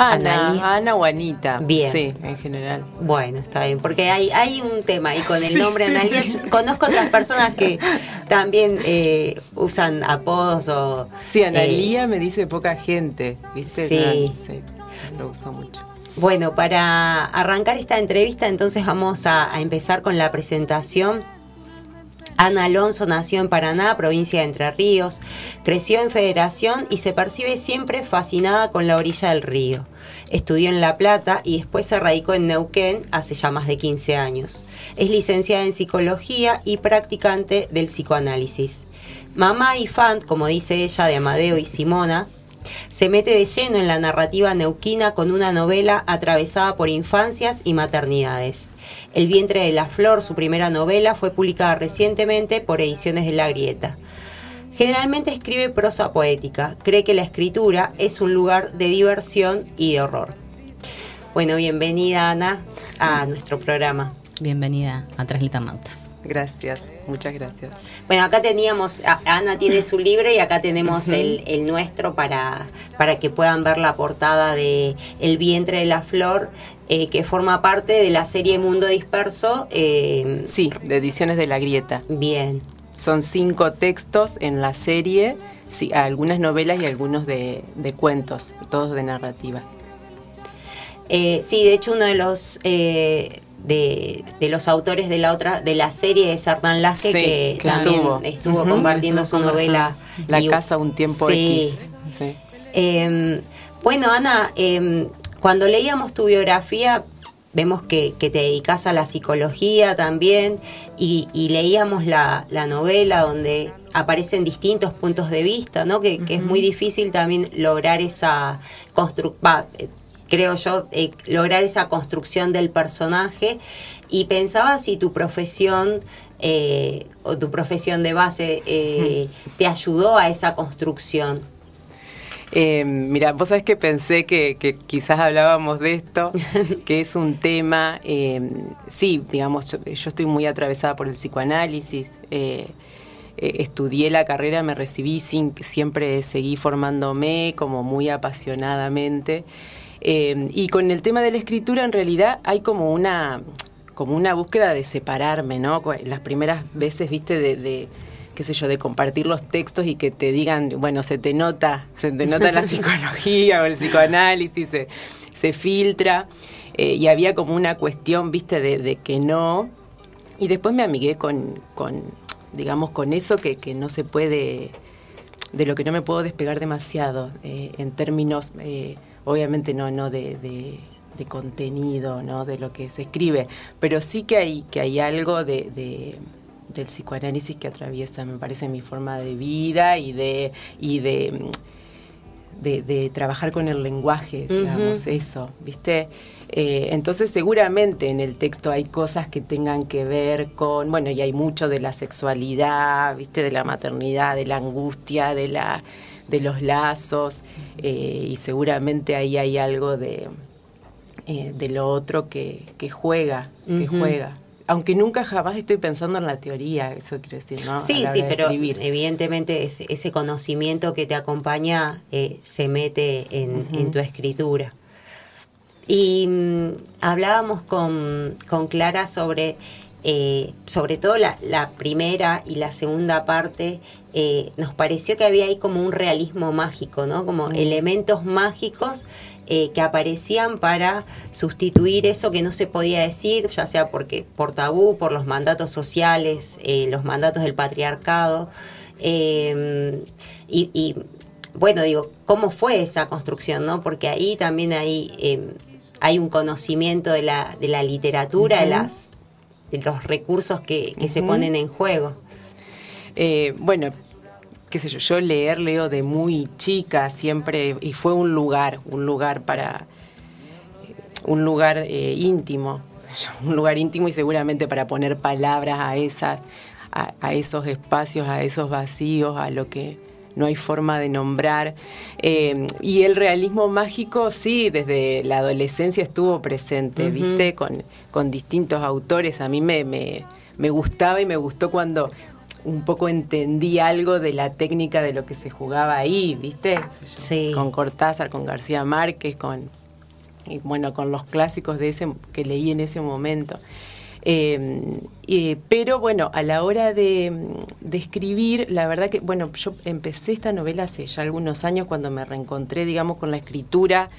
[0.00, 1.58] Ana, Ana o Anita.
[1.58, 1.92] Bien.
[1.92, 2.86] Sí, en general.
[3.00, 7.10] Bueno, está bien, porque hay, hay un tema y con el nombre Analía, conozco otras
[7.10, 7.78] personas que
[8.28, 11.08] también eh, usan apodos o...
[11.24, 13.88] Sí, Analía me dice poca gente, ¿viste?
[13.88, 14.32] Sí.
[14.46, 14.60] sí.
[15.18, 15.82] Lo uso mucho.
[16.16, 21.24] Bueno, para arrancar esta entrevista entonces vamos a, a empezar con la presentación
[22.42, 25.20] Ana Alonso nació en Paraná, provincia de Entre Ríos,
[25.62, 29.84] creció en Federación y se percibe siempre fascinada con la orilla del río.
[30.30, 34.16] Estudió en La Plata y después se radicó en Neuquén hace ya más de 15
[34.16, 34.64] años.
[34.96, 38.84] Es licenciada en psicología y practicante del psicoanálisis.
[39.34, 42.26] Mamá y fan, como dice ella, de Amadeo y Simona,
[42.90, 47.74] se mete de lleno en la narrativa neuquina con una novela atravesada por infancias y
[47.74, 48.72] maternidades.
[49.14, 53.48] El vientre de la flor, su primera novela, fue publicada recientemente por Ediciones de la
[53.48, 53.96] Grieta.
[54.76, 56.76] Generalmente escribe prosa poética.
[56.82, 60.34] Cree que la escritura es un lugar de diversión y de horror.
[61.34, 62.62] Bueno, bienvenida Ana
[62.98, 64.14] a nuestro programa.
[64.40, 66.09] Bienvenida a Tres Liternautas.
[66.22, 67.74] Gracias, muchas gracias.
[68.06, 72.66] Bueno, acá teníamos, Ana tiene su libro y acá tenemos el, el, nuestro para,
[72.98, 76.50] para que puedan ver la portada de El vientre de la flor,
[76.90, 79.66] eh, que forma parte de la serie Mundo Disperso.
[79.70, 82.02] Eh, sí, de Ediciones de la Grieta.
[82.08, 82.60] Bien.
[82.92, 88.94] Son cinco textos en la serie, sí, algunas novelas y algunos de, de cuentos, todos
[88.94, 89.62] de narrativa.
[91.08, 92.60] Eh, sí, de hecho uno de los
[93.64, 97.58] de, de, los autores de la otra de la serie es Hernán Laje sí, que,
[97.60, 99.96] que, también estuvo, estuvo uh -huh, compartiendo estuvo su novela
[100.28, 101.68] La casa un tiempo sí.
[101.72, 101.84] X.
[102.18, 102.36] Sí.
[102.72, 103.42] Eh,
[103.82, 105.08] bueno, Ana, eh,
[105.40, 107.04] cuando leíamos tu biografía
[107.52, 110.60] vemos que, que, te dedicas a la psicología también
[110.96, 116.00] y, y leíamos la, la, novela donde aparecen distintos puntos de vista, ¿no?
[116.00, 116.24] Que, uh -huh.
[116.26, 118.60] que es muy difícil también lograr esa
[118.94, 119.90] construcción
[120.30, 123.58] creo yo, eh, lograr esa construcción del personaje.
[124.08, 126.00] Y pensaba si tu profesión
[126.38, 131.40] eh, o tu profesión de base eh, te ayudó a esa construcción.
[132.52, 136.32] Mira, vos sabés que pensé que, que, quizás hablábamos de esto,
[136.84, 138.00] que es un tema,
[138.88, 142.10] sí, digamos, yo, yo, estoy muy atravesada por el psicoanálisis,
[143.36, 149.44] estudié la carrera, me recibí, sin, siempre seguí formándome como muy apasionadamente.
[150.00, 153.42] Eh, y con el tema de la escritura, en realidad hay como una,
[153.94, 155.82] como una búsqueda de separarme, ¿no?
[156.04, 157.88] Las primeras veces, viste, de, de,
[158.34, 161.86] qué sé yo, de compartir los textos y que te digan, bueno, se te nota,
[161.92, 164.88] se te nota la psicología o el psicoanálisis, se,
[165.34, 166.28] se filtra.
[166.74, 169.68] Eh, y había como una cuestión, viste, de, de, que no.
[170.38, 172.02] Y después me amigué con, con
[172.52, 174.70] digamos, con eso que, que no se puede,
[175.52, 180.10] de lo que no me puedo despegar demasiado, eh, en términos eh, obviamente no, no
[180.10, 180.78] de, de,
[181.16, 182.44] de, contenido, ¿no?
[182.44, 183.46] de lo que se escribe,
[183.78, 186.18] pero sí que hay, que hay algo de, de,
[186.74, 191.50] del psicoanálisis que atraviesa, me parece, mi forma de vida y de, y de,
[192.60, 195.16] de trabajar con el lenguaje, digamos, uh -huh.
[195.16, 196.08] eso, ¿viste?
[196.52, 201.20] Eh, entonces seguramente en el texto hay cosas que tengan que ver con, bueno, y
[201.20, 203.42] hay mucho de la sexualidad, ¿viste?
[203.42, 205.80] De la maternidad, de la angustia, de la
[206.30, 207.42] de los lazos
[207.78, 210.28] eh, y seguramente ahí hay algo de,
[211.26, 213.88] eh, de lo otro que, que juega, uh -huh.
[213.88, 214.36] juega.
[214.66, 217.80] Aunque nunca jamás estoy pensando en la teoría, eso quiero decir, ¿no?
[217.80, 218.76] Sí, sí, pero escribir.
[218.80, 223.80] evidentemente ese, ese, conocimiento que te acompaña eh, se mete en, uh -huh.
[223.80, 224.72] en, tu escritura.
[225.88, 226.68] Y mmm,
[227.00, 229.56] hablábamos con, con Clara sobre
[230.64, 233.80] sobre todo la, la, primera y la segunda parte,
[234.12, 237.24] eh, nos pareció que había ahí como un realismo mágico, ¿no?
[237.24, 237.54] Como mm.
[237.54, 239.06] elementos mágicos
[239.46, 244.54] eh, que aparecían para sustituir eso que no se podía decir, ya sea porque por
[244.54, 248.50] tabú, por los mandatos sociales, eh, los mandatos del patriarcado.
[249.02, 250.94] Y, y,
[251.54, 253.80] bueno, digo, ¿cómo fue esa construcción, no?
[253.82, 255.48] Porque ahí también hay,
[256.00, 258.64] hay un conocimiento de la, de la literatura, mm -hmm.
[258.64, 259.10] de las
[259.70, 261.12] de los recursos que, que uh -huh.
[261.12, 262.16] se ponen en juego.
[263.22, 263.90] Eh, bueno,
[264.70, 269.04] qué sé yo, yo leer leo de muy chica siempre y fue un lugar, un
[269.04, 269.86] lugar para,
[271.26, 272.80] un lugar eh, íntimo,
[273.44, 276.46] un lugar íntimo y seguramente para poner palabras a esas,
[276.92, 279.98] a, a esos espacios, a esos vacíos, a lo que
[280.34, 281.74] no hay forma de nombrar.
[282.22, 287.12] Eh, y el realismo mágico, sí, desde la adolescencia estuvo presente, uh -huh.
[287.12, 287.54] ¿viste?
[287.54, 289.42] Con, con, distintos autores.
[289.42, 290.24] A mí me, me,
[290.56, 292.10] me, gustaba y me gustó cuando
[292.64, 296.78] un poco entendí algo de la técnica de lo que se jugaba ahí, ¿viste?
[297.04, 297.52] Sí.
[297.54, 299.70] Con Cortázar, con García Márquez, con
[300.46, 303.58] y bueno, con los clásicos de ese que leí en ese momento.
[304.22, 307.32] Eh, pero bueno, a la hora de,
[307.90, 312.24] escribir, la verdad que, bueno, yo empecé esta novela hace ya algunos años cuando me
[312.24, 314.10] reencontré, digamos, con la escritura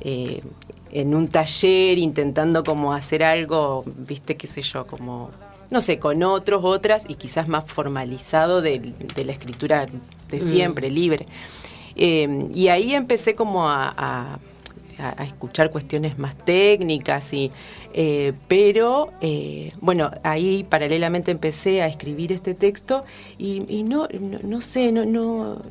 [0.00, 0.42] eh,
[0.90, 5.30] en un taller, intentando como hacer algo, viste, qué sé yo, como,
[5.70, 9.86] no sé, con otros, otras, y quizás más formalizado de, la escritura
[10.28, 10.42] de mm.
[10.42, 11.26] siempre, libre.
[11.96, 14.38] Eh, y ahí empecé como a
[15.00, 17.50] a, escuchar cuestiones más técnicas, y,
[17.92, 23.04] eh, pero eh, bueno, ahí paralelamente empecé a escribir este texto
[23.38, 24.08] y, no,
[24.42, 25.62] no, sé, no, no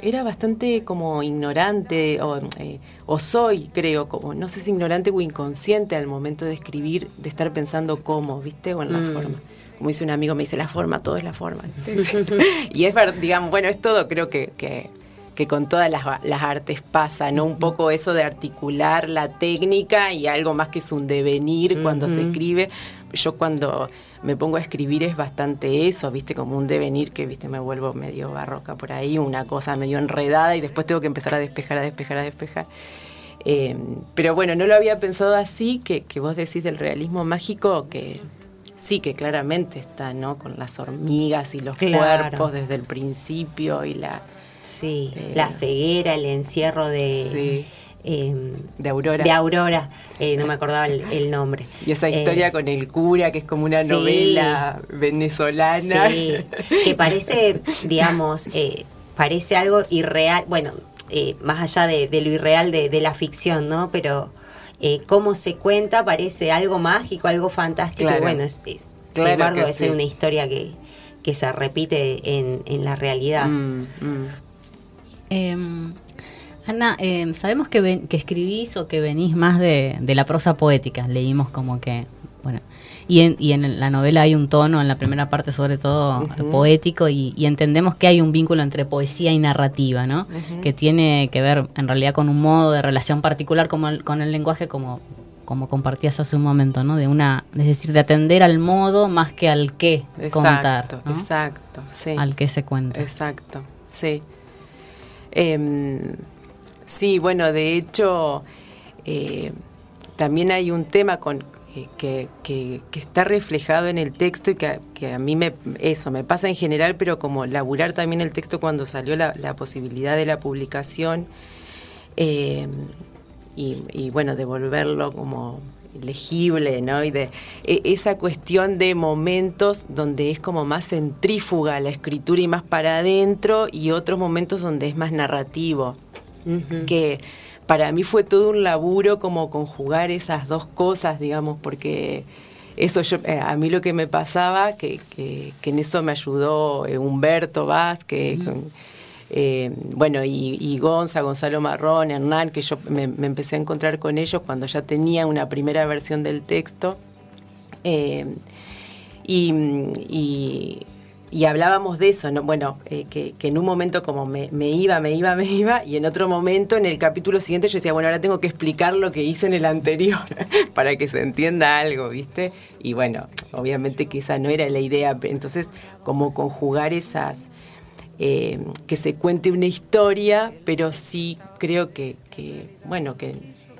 [0.00, 5.20] era bastante como ignorante o, eh, o, soy, creo, como no sé si ignorante o
[5.20, 8.74] inconsciente al momento de escribir, de estar pensando cómo, ¿viste?
[8.74, 9.14] O en la mm.
[9.14, 9.40] forma.
[9.78, 11.62] Como dice un amigo, me dice la forma, todo es la forma.
[12.72, 14.90] y es verdad, digamos, bueno, es todo, creo que, que
[15.34, 17.44] que con todas las, artes pasa, ¿no?
[17.44, 22.08] Un poco eso de articular la técnica y algo más que es un devenir cuando
[22.08, 22.70] se escribe.
[23.12, 23.88] Yo cuando
[24.24, 27.92] me pongo a escribir es bastante eso, viste, como un devenir que, viste, me vuelvo
[27.92, 31.78] medio barroca por ahí, una cosa medio enredada y después tengo que empezar a despejar,
[31.78, 32.66] a despejar, a despejar.
[33.44, 33.76] Eh,
[34.14, 38.20] pero bueno, no lo había pensado así, que, que vos decís del realismo mágico, que
[38.76, 40.38] sí, que claramente está, ¿no?
[40.38, 44.22] Con las hormigas y los cuerpos desde el principio y la
[44.64, 47.64] Sí, eh, la ceguera, el encierro de...
[48.06, 49.24] Em, de Aurora.
[49.24, 49.88] De Aurora,
[50.18, 51.66] eh, no me acordaba el, nombre.
[51.86, 56.10] Y esa historia eh, con el cura, que es como una novela venezolana.
[56.10, 56.36] Sí,
[56.84, 58.46] que parece, digamos,
[59.16, 60.72] parece algo irreal, bueno,
[61.42, 63.90] más allá de, lo irreal de, la ficción, ¿no?
[63.90, 64.30] Pero
[65.06, 68.10] cómo se cuenta parece algo mágico, algo fantástico.
[68.20, 68.60] bueno, es,
[69.14, 70.74] sin embargo, debe ser una historia que,
[71.34, 73.46] se repite en, la realidad.
[73.46, 73.86] Mm,
[75.30, 75.94] mm.
[76.66, 81.06] Ana, em, sabemos que, que, escribís o que venís más de, la prosa poética.
[81.06, 82.06] Leímos como que,
[82.42, 82.60] bueno,
[83.06, 86.26] y en, y en la novela hay un tono, en la primera parte sobre todo
[86.50, 90.26] poético, y, entendemos que hay un vínculo entre poesía y narrativa, ¿no?
[90.62, 94.32] Que tiene que ver en realidad con un modo de relación particular como con el
[94.32, 95.00] lenguaje, como
[95.44, 96.96] como compartías hace un momento, ¿no?
[96.96, 100.88] De una, es decir, de atender al modo más que al qué contar.
[101.06, 102.14] Exacto, sí.
[102.18, 103.00] Al qué se cuenta.
[103.00, 104.22] Exacto, sí.
[105.30, 106.16] Em,
[106.94, 108.44] sí, bueno, de hecho,
[109.04, 109.52] eh,
[110.16, 115.12] también hay un tema con, eh, que, que, está reflejado en el texto y que,
[115.12, 118.86] a mí me, eso me pasa en general, pero como laburar también el texto cuando
[118.86, 121.26] salió la, posibilidad de la publicación
[122.16, 122.70] em,
[123.56, 125.60] y, y, bueno, devolverlo como
[126.00, 127.04] legible, ¿no?
[127.04, 127.30] Y de
[127.64, 132.98] e, esa cuestión de momentos donde es como más centrífuga la escritura y más para
[132.98, 135.96] adentro y otros momentos donde es más narrativo.
[136.86, 137.18] Que
[137.66, 142.24] para mí fue todo un laburo como conjugar esas dos cosas, digamos, porque
[142.76, 146.86] eso yo, eh, a mí lo que me pasaba, que, que, en eso me ayudó
[146.86, 148.40] eh, Humberto Vázquez,
[149.30, 154.42] eh, bueno, y, Gonza, Gonzalo Marrón, Hernán, que yo me, empecé a encontrar con ellos
[154.46, 156.96] cuando ya tenía una primera versión del texto.
[157.82, 158.26] Eh,
[159.26, 160.80] y,
[161.42, 162.44] hablábamos de eso, ¿no?
[162.44, 166.06] bueno, eh, que, en un momento como me, iba, me iba, me iba, y en
[166.06, 169.24] otro momento, en el capítulo siguiente, yo decía, bueno, ahora tengo que explicar lo que
[169.24, 170.20] hice en el anterior
[170.74, 172.52] para que se entienda algo, ¿viste?
[172.80, 175.70] Y bueno, obviamente que esa no era la idea, entonces
[176.04, 177.48] como conjugar esas,
[178.20, 182.16] eh, que se cuente una historia, pero sí creo que,
[182.84, 183.34] bueno, que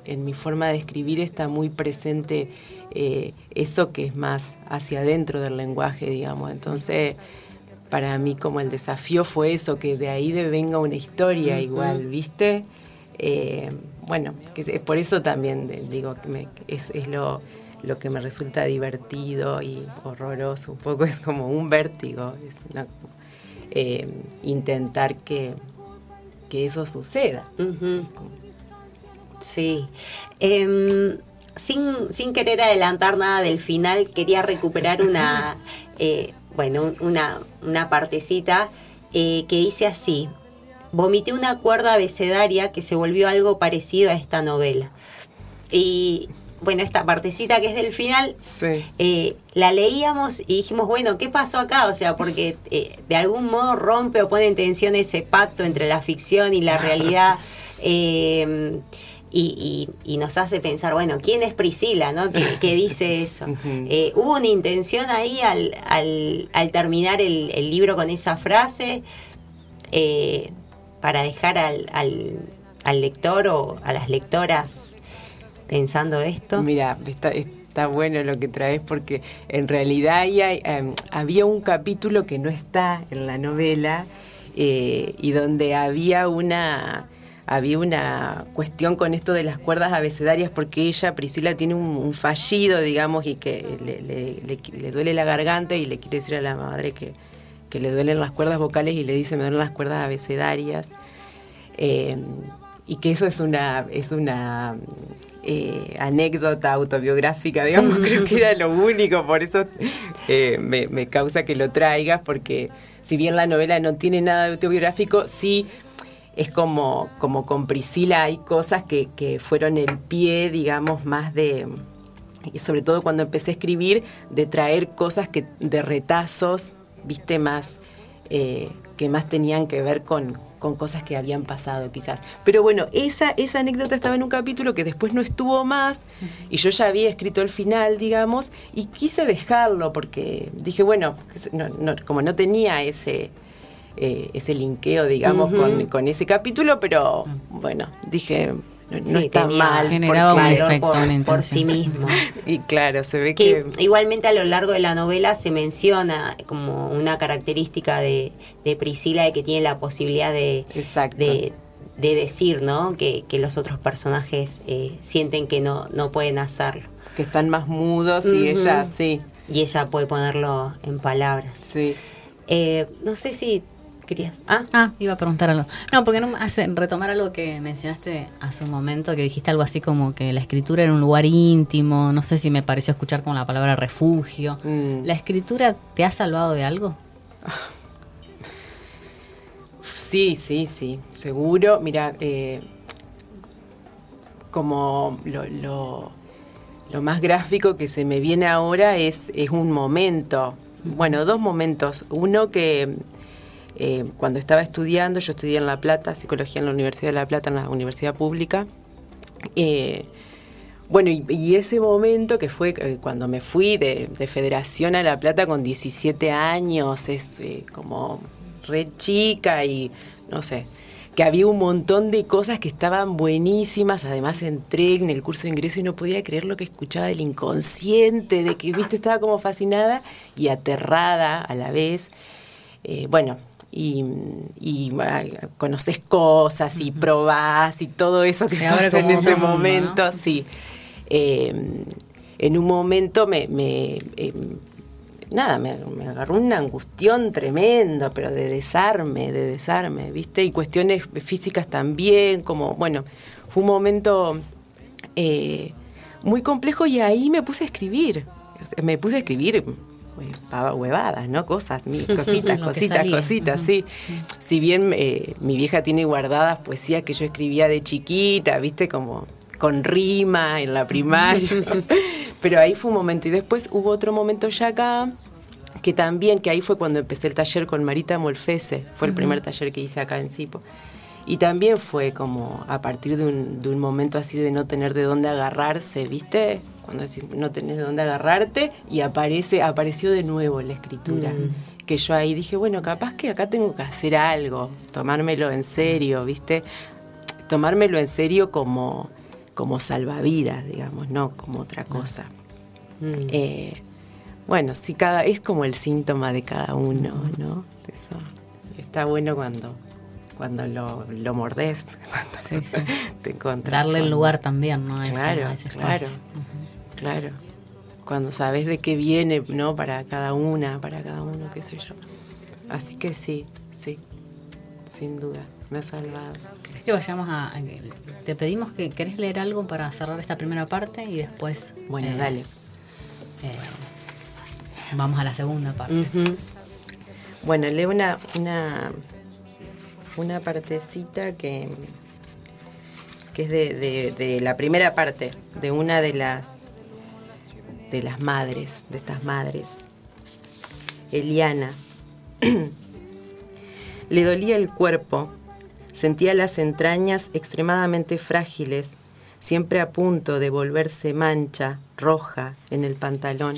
[0.05, 2.49] en mi forma de escribir está muy presente
[2.91, 6.51] eh, eso que es más hacia adentro del lenguaje, digamos.
[6.51, 7.17] Entonces,
[7.95, 12.65] para mí como el desafío fue eso, que de ahí venga una historia igual, ¿viste?
[13.21, 13.69] Eh,
[14.09, 17.41] bueno, que es, por eso también digo que es, lo,
[17.85, 22.89] lo que me resulta divertido y horroroso, un poco es como un vértigo, es una,
[23.71, 24.09] eh,
[24.43, 25.55] intentar que,
[26.49, 27.47] que, eso suceda.
[29.39, 29.87] Sí.
[30.41, 31.19] Em,
[31.55, 35.59] sin, sin, querer adelantar nada del final, quería recuperar una,
[36.01, 38.69] eh, bueno, una, una partecita
[39.13, 40.29] eh, que dice así.
[40.93, 44.91] Vomité una cuerda abecedaria que se volvió algo parecido a esta novela.
[45.71, 46.29] Y
[46.61, 48.37] bueno, esta partecita que es del final,
[48.99, 51.87] eh, la leíamos y dijimos, bueno, ¿qué pasó acá?
[51.87, 55.89] O sea, porque eh, de algún modo rompe o pone en tensión ese pacto entre
[55.89, 57.39] la ficción y la realidad.
[57.81, 58.81] Eh,
[59.37, 62.31] y, nos hace pensar, bueno, ¿quién es Priscila, no?
[62.33, 63.47] Que, dice eso.
[64.15, 65.75] hubo una intención ahí al,
[66.53, 69.03] al, terminar el, el, libro con esa frase
[71.01, 72.39] para dejar al, al,
[72.85, 74.95] al lector o a las lectoras
[75.67, 76.63] pensando esto?
[76.63, 82.27] Mira, está, está bueno lo que traes porque en realidad hay, em, había un capítulo
[82.27, 84.07] que no está en la novela
[84.57, 87.09] eh, y donde había una
[87.47, 92.81] había una cuestión con esto de las cuerdas abecedarias porque ella, Priscila, tiene un, fallido,
[92.81, 97.13] digamos, y que le, duele la garganta y le quiere decir a la madre que,
[97.69, 100.89] que, le duelen las cuerdas vocales y le dice me duelen las cuerdas abecedarias.
[101.77, 102.17] Eh,
[102.87, 104.77] y que eso es una, es una
[105.43, 109.67] eh, anécdota autobiográfica, digamos, creo que era lo único, por eso
[110.29, 112.71] eh, me, me, causa que lo traigas, porque
[113.01, 115.67] si bien la novela no tiene nada de autobiográfico, sí
[116.37, 121.69] es como, como con Priscila hay cosas que, que fueron el pie, digamos, más de,
[122.53, 126.75] y sobre todo cuando empecé a escribir, de traer cosas que de retazos,
[127.05, 127.79] viste, más,
[128.31, 132.21] eh, que más tenían que ver con, con cosas que habían pasado quizás.
[132.45, 136.05] Pero bueno, esa, esa anécdota estaba en un capítulo que después no estuvo más
[136.51, 141.17] y yo ya había escrito el final, digamos, y quise dejarlo porque dije, bueno,
[142.05, 143.31] como no tenía ese,
[143.97, 145.53] eh, ese linkeo, digamos,
[145.89, 148.55] con, ese capítulo, pero bueno, dije,
[148.91, 149.89] no, está mal.
[149.89, 150.35] Generaba
[151.25, 152.07] por, sí mismo.
[152.47, 156.89] y claro, se ve que, Igualmente a lo largo de la novela se menciona como
[156.91, 158.33] una característica de,
[158.79, 160.65] Priscila de que tiene la posibilidad de,
[161.17, 161.53] de,
[161.97, 162.97] de, decir, ¿no?
[162.97, 166.89] Que, los otros personajes eh, sienten que no, no pueden hacerlo.
[167.17, 169.21] Que están más mudos y ella sí.
[169.47, 171.53] Y ella puede ponerlo en palabras.
[171.61, 171.95] Sí.
[172.47, 173.63] Eh, no sé si
[174.05, 174.35] querías.
[174.47, 175.67] Ah, ah iba a preguntar algo.
[175.93, 179.81] No, porque no hace retomar algo que mencionaste hace un momento, que dijiste algo así
[179.81, 182.13] como que la escritura era un lugar íntimo.
[182.13, 184.59] No sé si me pareció escuchar con la palabra refugio.
[184.65, 185.05] Mm.
[185.05, 186.97] ¿La escritura te ha salvado de algo?
[189.83, 191.81] Sí, sí, sí, seguro.
[191.81, 192.61] Mira, eh,
[194.51, 196.13] como lo, lo,
[196.91, 202.05] lo, más gráfico que se me viene ahora es, es un momento, bueno, dos momentos.
[202.11, 202.97] Uno que
[203.77, 207.27] eh, cuando estaba estudiando, yo estudié en La Plata, psicología en la Universidad de La
[207.27, 208.67] Plata, en la universidad pública.
[209.57, 210.05] Eh,
[210.89, 215.47] bueno, y, ese momento que fue eh, cuando me fui de, Federación a La Plata
[215.47, 217.41] con 17 años, es
[217.73, 218.21] como
[218.67, 219.91] re chica y
[220.31, 220.67] no sé,
[221.17, 224.05] que había un montón de cosas que estaban buenísimas.
[224.05, 227.21] Además entré en el curso de ingreso y no podía creer lo que escuchaba del
[227.21, 230.03] inconsciente, de que, viste, estaba como fascinada
[230.37, 232.11] y aterrada a la vez.
[233.09, 233.39] bueno,
[233.77, 234.05] y,
[234.61, 234.93] y
[235.59, 240.45] conoces cosas y probás y todo eso que pasa en ese momento, sí.
[241.11, 241.85] Em,
[242.39, 244.59] en un momento me, me em,
[245.31, 245.71] nada, me,
[246.09, 250.45] agarró una angustión tremenda, pero de desarme, de desarme, ¿viste?
[250.45, 253.05] Y cuestiones físicas también, como, bueno,
[253.49, 254.39] fue un momento
[255.17, 255.73] eh,
[256.23, 258.25] muy complejo y ahí me puse a escribir.
[258.81, 259.65] me puse a escribir
[260.17, 261.47] huevadas, ¿no?
[261.47, 261.85] Cosas,
[262.17, 263.85] cositas, cositas, cositas, sí.
[264.39, 269.27] Si bien eh, mi vieja tiene guardadas poesías que yo escribía de chiquita, viste, como
[269.59, 271.49] con rima en la primaria.
[272.41, 273.29] Pero ahí fue un momento.
[273.29, 275.13] Y después hubo otro momento ya acá,
[275.83, 279.41] que también, que ahí fue cuando empecé el taller con Marita Molfese, fue el primer
[279.41, 280.61] taller que hice acá en Cipo.
[281.27, 284.93] Y también fue como a partir de un, de un momento así de no tener
[284.95, 286.61] de dónde agarrarse, ¿viste?
[286.85, 287.05] cuando
[287.35, 291.31] no tenés de dónde agarrarte, y aparece, apareció de nuevo la escritura.
[291.31, 291.87] Mm.
[291.87, 296.25] Que yo ahí dije, bueno, capaz que acá tengo que hacer algo, tomármelo en serio,
[296.25, 296.63] ¿viste?
[297.49, 299.11] Tomármelo en serio como,
[299.55, 302.27] como salvavidas, digamos, no como otra cosa.
[303.01, 303.29] Mm.
[303.29, 303.83] Eh,
[304.47, 307.65] bueno, sí, cada, es como el síntoma de cada uno, ¿no?
[307.91, 308.17] Eso
[308.79, 309.75] está bueno cuando
[310.37, 312.67] cuando lo, lo mordés, cuando
[313.23, 313.85] te encontrás.
[313.85, 315.01] Darle el lugar también, ¿no?
[315.01, 316.07] Claro, claro.
[316.97, 317.31] Claro.
[318.05, 319.77] Cuando sabes de qué viene, ¿no?
[319.77, 321.95] Para cada una, para cada uno, qué sé yo.
[322.69, 323.99] Así que sí, sí,
[324.91, 326.35] sin duda, me ha salvado.
[326.63, 327.53] ¿Crees que vayamos a,
[328.25, 331.75] Te pedimos que querés leer algo para cerrar esta primera parte y después...
[331.89, 332.41] Bueno, eh, dale.
[332.41, 333.53] Eh,
[334.93, 336.05] vamos a la segunda parte.
[337.43, 338.93] Bueno, leo una, una,
[340.17, 341.69] una partecita que,
[343.33, 346.61] que es de, de la primera parte, de una de las
[347.91, 349.79] de las madres, de estas madres.
[351.13, 351.73] Eliana.
[354.11, 355.31] Le dolía el cuerpo,
[355.93, 358.97] sentía las entrañas extremadamente frágiles,
[359.39, 363.57] siempre a punto de volverse mancha roja en el pantalón.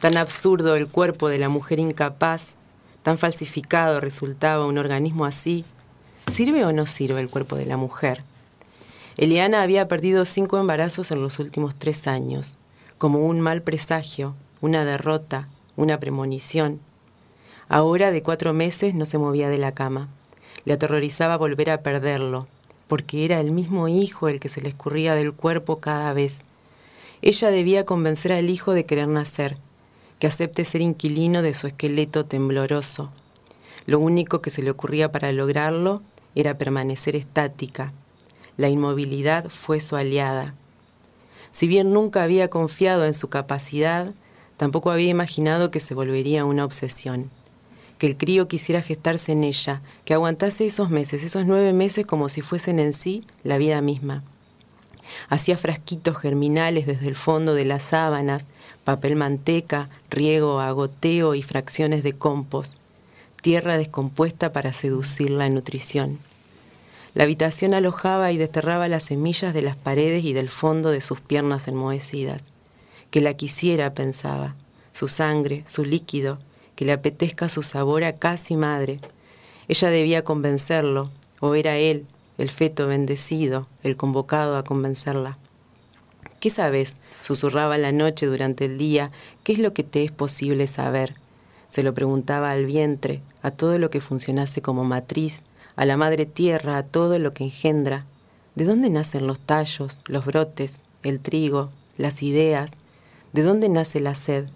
[0.00, 2.56] Tan absurdo el cuerpo de la mujer incapaz,
[3.02, 5.64] tan falsificado resultaba un organismo así.
[6.26, 8.22] ¿Sirve o no sirve el cuerpo de la mujer?
[9.16, 12.56] Eliana había perdido cinco embarazos en los últimos tres años,
[12.98, 16.80] como un mal presagio, una derrota, una premonición.
[17.68, 20.08] Ahora, de cuatro meses, no se movía de la cama.
[20.64, 22.46] Le aterrorizaba volver a perderlo,
[22.86, 26.44] porque era el mismo hijo el que se le escurría del cuerpo cada vez.
[27.20, 29.58] Ella debía convencer al hijo de querer nacer,
[30.18, 33.10] que acepte ser inquilino de su esqueleto tembloroso.
[33.86, 36.02] Lo único que se le ocurría para lograrlo
[36.34, 37.92] era permanecer estática,
[38.58, 40.54] la inmovilidad fue su aliada.
[41.52, 44.12] Si bien nunca había confiado en su capacidad,
[44.56, 47.30] tampoco había imaginado que se volvería una obsesión.
[47.98, 52.28] Que el crío quisiera gestarse en ella, que aguantase esos meses, esos nueve meses como
[52.28, 54.24] si fuesen en sí la vida misma.
[55.28, 58.48] Hacía frasquitos germinales desde el fondo de las sábanas,
[58.84, 62.78] papel manteca, riego agoteo y fracciones de compost,
[63.42, 66.18] tierra descompuesta para seducir la nutrición.
[67.14, 71.20] La habitación alojaba y desterraba las semillas de las paredes y del fondo de sus
[71.20, 72.48] piernas enmohecidas.
[73.10, 74.54] Que la quisiera, pensaba,
[74.92, 76.38] su sangre, su líquido,
[76.76, 79.00] que le apetezca su sabor a casi madre.
[79.66, 82.06] Ella debía convencerlo, o era él,
[82.38, 85.38] el feto bendecido, el convocado a convencerla.
[86.40, 86.96] ¿Qué sabes?
[87.20, 89.10] susurraba la noche durante el día.
[89.42, 91.16] ¿Qué es lo que te es posible saber?
[91.68, 95.42] Se lo preguntaba al vientre, a todo lo que funcionase como matriz,
[95.74, 98.06] a la madre tierra, a todo lo que engendra.
[98.54, 102.72] ¿De dónde nacen los tallos, los brotes, el trigo, las ideas?
[103.32, 104.46] ¿De dónde nace la sed?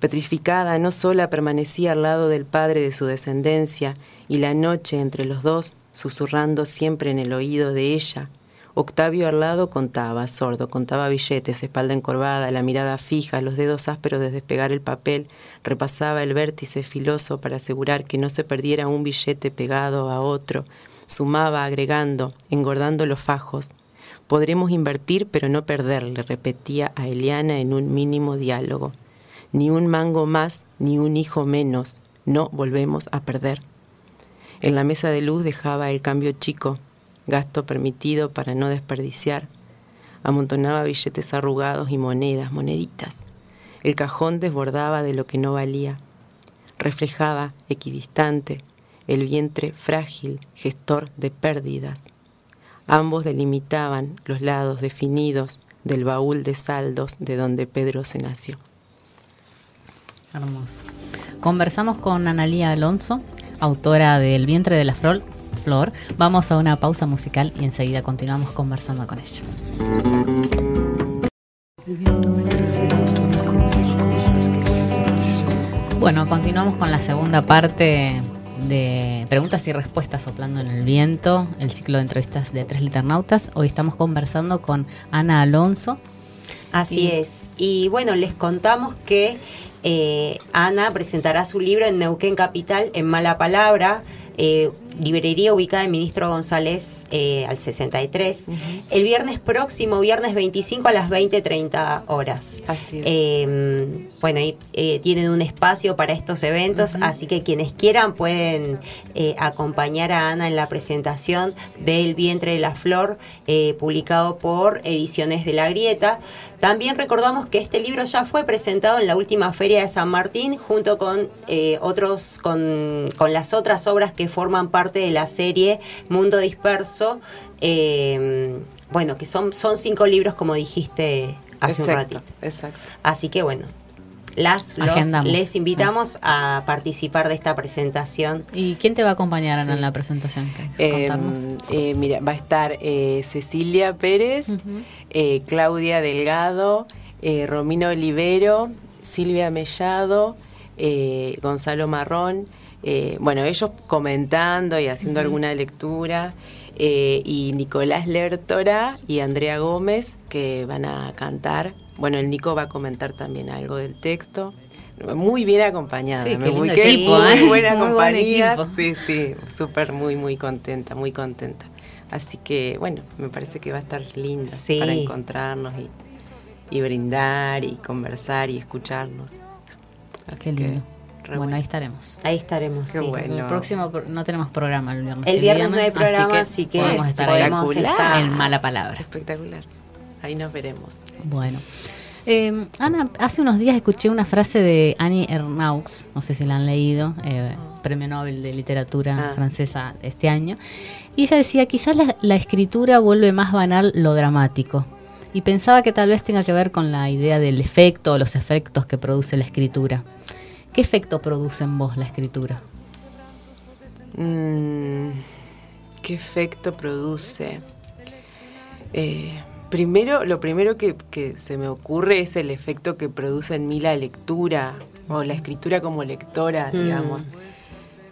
[0.00, 3.96] Petrificada, no sola permanecía al lado del padre de su descendencia,
[4.28, 8.30] y la noche entre los dos, susurrando siempre en el oído de ella,
[8.74, 14.20] Octavio al lado contaba, sordo, contaba billetes, espalda encorvada, la mirada fija, los dedos ásperos
[14.20, 15.26] de despegar el papel,
[15.64, 20.64] repasaba el vértice filoso para asegurar que no se perdiera un billete pegado a otro,
[21.06, 23.72] sumaba agregando, engordando los fajos.
[24.28, 28.92] Podremos invertir pero no perder, le repetía a Eliana en un mínimo diálogo.
[29.52, 33.60] Ni un mango más, ni un hijo menos, no volvemos a perder.
[34.60, 36.78] En la mesa de luz dejaba el cambio chico,
[37.26, 39.48] gasto permitido para no desperdiciar.
[40.22, 43.24] Amontonaba billetes arrugados y monedas, moneditas.
[43.82, 45.98] El cajón desbordaba de lo que no valía.
[46.78, 48.58] Reflejaba, equidistante,
[49.06, 52.04] el vientre frágil, gestor de pérdidas.
[52.86, 58.58] Ambos delimitaban los lados definidos del baúl de saldos de donde Pedro se nació.
[60.32, 60.84] Hermoso.
[61.40, 63.20] Conversamos con Analía Alonso,
[63.58, 65.22] autora de El vientre de la flor,
[65.64, 65.92] Flor.
[66.16, 69.42] Vamos a una pausa musical y enseguida continuamos conversando con ella.
[75.98, 78.22] Bueno, continuamos con la segunda parte
[78.68, 83.50] de preguntas y respuestas soplando en el viento, el ciclo de entrevistas de tres liternautas.
[83.54, 85.98] Hoy estamos conversando con Ana Alonso.
[86.72, 87.48] Así es.
[87.56, 89.38] Y bueno, les contamos que
[89.82, 94.02] eh, Ana presentará su libro en Neuquén Capital en Mala Palabra.
[94.36, 98.44] Eh, librería ubicada en Ministro González eh, al 63,
[98.90, 102.60] el viernes próximo, viernes 25 a las 20.30 horas.
[102.66, 108.14] Así em, bueno, ahí eh, tienen un espacio para estos eventos, así que quienes quieran
[108.14, 108.80] pueden
[109.14, 113.18] eh, acompañar a Ana en la presentación del Vientre de la Flor,
[113.78, 116.20] publicado por Ediciones de la Grieta.
[116.58, 120.56] También recordamos que este libro ya fue presentado en la última feria de San Martín,
[120.56, 121.28] junto con
[121.80, 127.20] otros, con, con las otras obras que forman parte de la serie Mundo Disperso.
[127.60, 128.58] Eh,
[128.90, 132.22] bueno, que son, son cinco libros, como dijiste hace un ratito.
[132.42, 132.78] Exacto.
[133.02, 133.66] Así que bueno,
[134.36, 134.78] las
[135.24, 138.44] les invitamos a participar de esta presentación.
[138.52, 140.50] ¿Y quién te va a acompañar en la presentación?
[140.78, 144.56] Em, eh, mira, va a estar eh, Cecilia Pérez,
[145.46, 146.86] Claudia Delgado,
[147.46, 148.70] Romino Olivero,
[149.02, 150.36] Silvia Mellado,
[151.42, 152.46] Gonzalo Marrón.
[152.82, 156.34] Eh, bueno, ellos comentando y haciendo alguna lectura,
[156.82, 161.74] eh, y Nicolás Lertora y Andrea Gómez, que van a cantar.
[161.98, 164.54] Bueno, el Nico va a comentar también algo del texto.
[165.14, 167.44] Muy bien acompañada, sí, muy, ¿eh?
[167.46, 168.56] buena compañía.
[168.74, 171.66] Sí, sí, súper, muy, muy contenta, muy contenta.
[172.10, 177.62] Así que, bueno, me parece que va a estar lindo para encontrarnos y, y, brindar
[177.62, 179.36] y conversar y escucharnos.
[180.26, 180.80] Así que
[181.36, 182.18] bueno, ahí estaremos.
[182.22, 182.90] Ahí estaremos.
[182.90, 182.98] sí.
[182.98, 185.26] El próximo no tenemos programa el viernes.
[185.26, 189.00] El viernes, no hay programa, así que, podemos estar, en mala palabra.
[189.00, 189.62] Espectacular.
[190.22, 190.96] Ahí nos veremos.
[191.24, 191.58] Bueno.
[192.26, 196.56] Eh, Ana, hace unos días escuché una frase de Annie Ernaux, no sé si la
[196.56, 199.32] han leído, eh, Premio Nobel de Literatura Ah.
[199.34, 200.58] francesa este año.
[201.16, 204.84] Y ella decía, quizás la, la escritura vuelve más banal lo dramático.
[205.32, 208.36] Y pensaba que tal vez tenga que ver con la idea del efecto o los
[208.36, 210.02] efectos que produce la escritura.
[210.72, 212.62] ¿Qué efecto produce en vos la escritura?
[214.16, 215.10] Mm,
[216.02, 217.60] ¿Qué efecto produce?
[218.92, 223.68] Eh, primero, lo primero que, que se me ocurre es el efecto que produce en
[223.68, 224.74] mí la lectura
[225.08, 226.82] o la escritura como lectora, Mm.
[226.84, 227.24] digamos.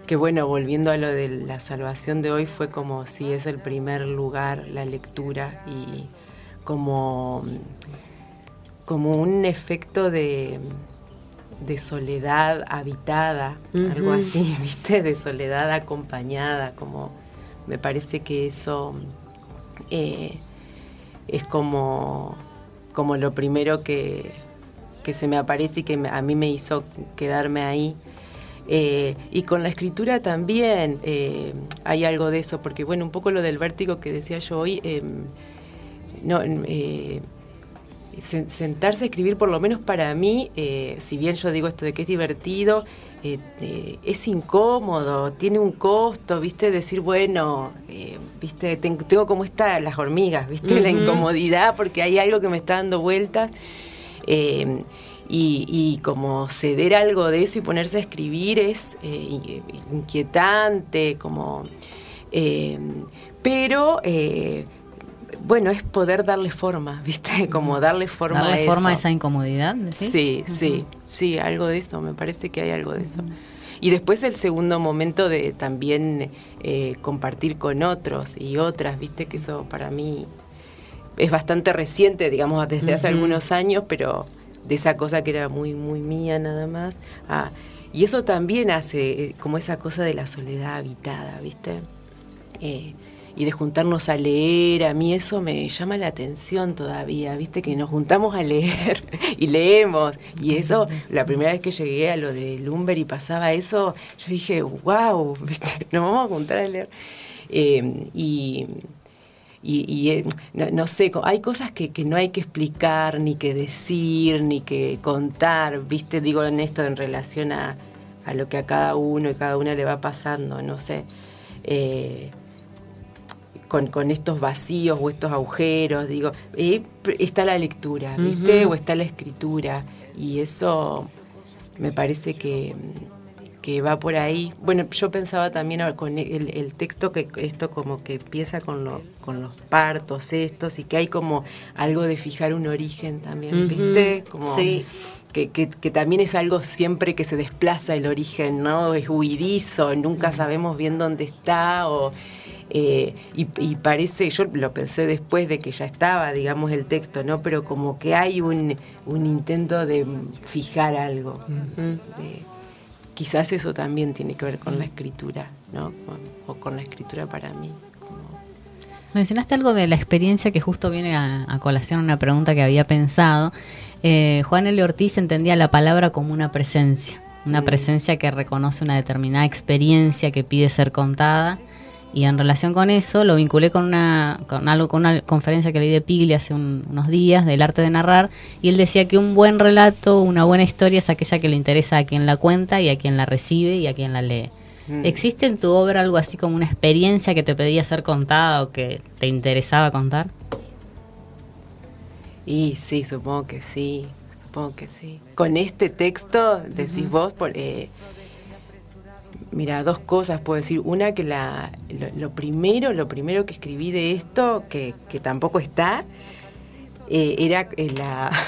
[0.06, 3.60] Que bueno, volviendo a lo de la salvación de hoy, fue como si es el
[3.60, 6.06] primer lugar la lectura y
[6.64, 7.44] como,
[8.86, 10.60] como un efecto de,
[11.60, 13.56] de soledad habitada,
[13.90, 15.02] algo así, ¿viste?
[15.02, 17.10] De soledad acompañada, como
[17.66, 18.94] me parece que eso
[19.90, 20.38] eh,
[21.26, 22.36] es como,
[22.92, 24.30] como lo primero que,
[25.02, 26.84] que se me aparece y que me- a mí me hizo
[27.16, 27.94] quedarme ahí.
[28.70, 31.54] Eh, y con la escritura también eh,
[31.84, 34.80] hay algo de eso, porque bueno, un poco lo del vértigo que decía yo hoy,
[36.22, 36.40] no,
[38.20, 41.92] sentarse a escribir, por lo menos para mí, eh, si bien yo digo esto de
[41.92, 42.84] que es divertido,
[43.22, 46.70] eh, eh, es incómodo, tiene un costo, ¿viste?
[46.70, 47.72] Decir, bueno,
[48.40, 48.76] ¿viste?
[48.76, 50.80] Ten- tengo como está las hormigas, ¿viste?
[50.80, 53.50] La incomodidad porque hay algo que me está dando vueltas.
[54.26, 54.82] eh,
[55.30, 61.64] y, y como ceder algo de eso y ponerse a escribir es in- inquietante, como...
[62.32, 62.78] eh,
[63.42, 64.00] pero...
[65.44, 67.48] bueno, es poder darle forma, ¿viste?
[67.48, 68.72] Como darle forma a ¿Darle eso.
[68.72, 69.76] forma a esa incomodidad?
[69.90, 73.22] Sí, sí, sí, algo de eso, me parece que hay algo de eso.
[73.80, 76.32] Y después el segundo momento de también
[76.62, 80.26] eh, compartir con otros y otras, viste que eso para mí
[81.16, 84.26] es bastante reciente, digamos, desde hace algunos años, pero
[84.66, 86.98] de esa cosa que era muy, muy mía nada más.
[87.28, 87.50] Ah,
[87.92, 91.80] y eso también hace eh, como esa cosa de la soledad habitada, viste.
[92.60, 92.94] Eh,
[93.36, 97.76] y de juntarnos a leer, a mí eso me llama la atención todavía, viste que
[97.76, 99.02] nos juntamos a leer
[99.38, 100.18] y leemos.
[100.40, 104.26] Y eso, la primera vez que llegué a lo de Lumber y pasaba eso, yo
[104.28, 105.36] dije, wow,
[105.92, 106.88] nos vamos a juntar a leer.
[107.50, 108.66] Eh, y
[109.60, 110.24] y, eh,
[110.54, 114.98] no, sé, hay cosas que, que no hay que explicar, ni que decir, ni que
[115.02, 116.20] contar, ¿viste?
[116.20, 117.76] Digo en esto en relación a,
[118.24, 121.04] a lo que a cada uno y cada una le va pasando, no sé.
[121.64, 122.30] Eh,
[123.68, 126.82] con, con estos vacíos o estos agujeros, digo, eh,
[127.18, 128.64] está la lectura, ¿viste?
[128.64, 128.72] Ujú.
[128.72, 129.84] O está la escritura.
[130.16, 131.08] Y eso
[131.78, 132.74] me parece que,
[133.62, 134.52] que va por ahí.
[134.62, 139.02] Bueno, yo pensaba también con el, el texto que esto como que empieza con, lo-
[139.20, 141.44] con los partos estos y que hay como
[141.76, 143.68] algo de fijar un origen también, Ujú.
[143.68, 144.24] ¿viste?
[144.28, 144.84] Como Sí.
[145.32, 148.94] que, que- que también es algo siempre que se desplaza el origen, ¿no?
[148.94, 152.12] Es huidizo, nunca sabemos bien dónde está o...
[152.70, 157.24] eh, y, y parece, yo lo pensé después de que ya estaba, digamos, el texto,
[157.24, 157.40] ¿no?
[157.42, 160.06] Pero como que hay un, un intento de
[160.44, 161.40] fijar algo.
[161.76, 162.42] de-
[163.14, 165.92] quizás eso también tiene que ver con la escritura, ¿no?
[166.46, 167.72] O con la escritura para mí.
[167.98, 168.38] como-
[169.14, 172.84] Mencionaste algo de la experiencia que justo viene a, a colación una pregunta que había
[172.84, 173.52] pensado.
[174.04, 174.80] Eh, Juan L.
[174.84, 177.64] Ortiz entendía la palabra como una presencia, una Mm.
[177.64, 181.58] presencia que reconoce una determinada experiencia que pide ser contada.
[182.14, 185.78] Y en relación con eso lo vinculé con una, con algo, con una conferencia que
[185.78, 188.30] leí de Pigli hace un- unos días del arte de narrar.
[188.62, 191.98] Y él decía que un buen relato, una buena historia es aquella que le interesa
[191.98, 194.50] a quien la cuenta y a quien la recibe y a quien la lee.
[194.88, 195.04] Mm.
[195.04, 198.70] ¿Existe en tu obra algo así como una experiencia que te pedía ser contada o
[198.70, 200.28] que te interesaba contar?
[202.46, 205.20] Y sí, supongo que sí, supongo que sí.
[205.34, 207.90] Con este texto, decís vos, por, eh,
[209.50, 210.80] mira, dos cosas puedo decir.
[210.84, 215.58] Una, que la, lo, lo primero, lo primero que escribí de esto, que, que tampoco
[215.58, 216.04] está,
[217.10, 218.30] eh, era la...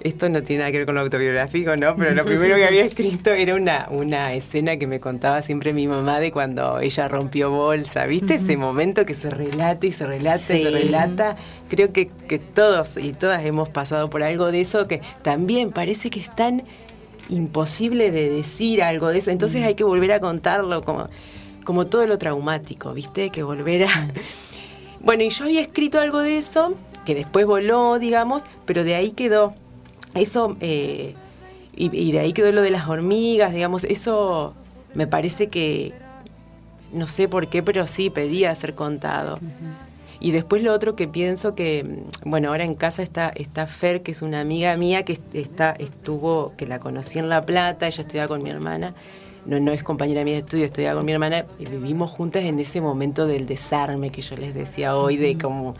[0.00, 1.96] Esto no tiene nada que ver con lo autobiográfico, ¿no?
[1.96, 5.88] Pero lo primero que había escrito era una, una escena que me contaba siempre mi
[5.88, 8.06] mamá de cuando ella rompió bolsa.
[8.06, 11.34] ¿Viste ese momento que se relata y se relata y se relata?
[11.68, 16.10] Creo que, que todos y todas hemos pasado por algo de eso que también parece
[16.10, 16.62] que es tan
[17.28, 19.30] imposible de decir algo de eso.
[19.30, 21.08] Entonces hay que volver a contarlo como,
[21.64, 23.30] como todo lo traumático, ¿viste?
[23.30, 24.08] Que volver a...
[25.00, 26.74] Bueno, y yo había escrito algo de eso,
[27.04, 29.54] que después voló, digamos, pero de ahí quedó.
[30.14, 31.14] Eso, eh,
[31.76, 34.54] y, y de ahí quedó lo de las hormigas, digamos, eso
[34.94, 35.92] me parece que,
[36.92, 39.38] no sé por qué, pero sí pedía ser contado.
[40.20, 44.10] Y después lo otro que pienso que, bueno, ahora en casa está, está Fer, que
[44.10, 48.00] es una amiga mía que est- está, estuvo, que la conocí en La Plata, ella
[48.02, 48.94] estudiaba con mi hermana,
[49.46, 52.58] no, no es compañera mía de estudio, estudiaba con mi hermana y vivimos juntas en
[52.58, 55.76] ese momento del desarme que yo les decía hoy, de como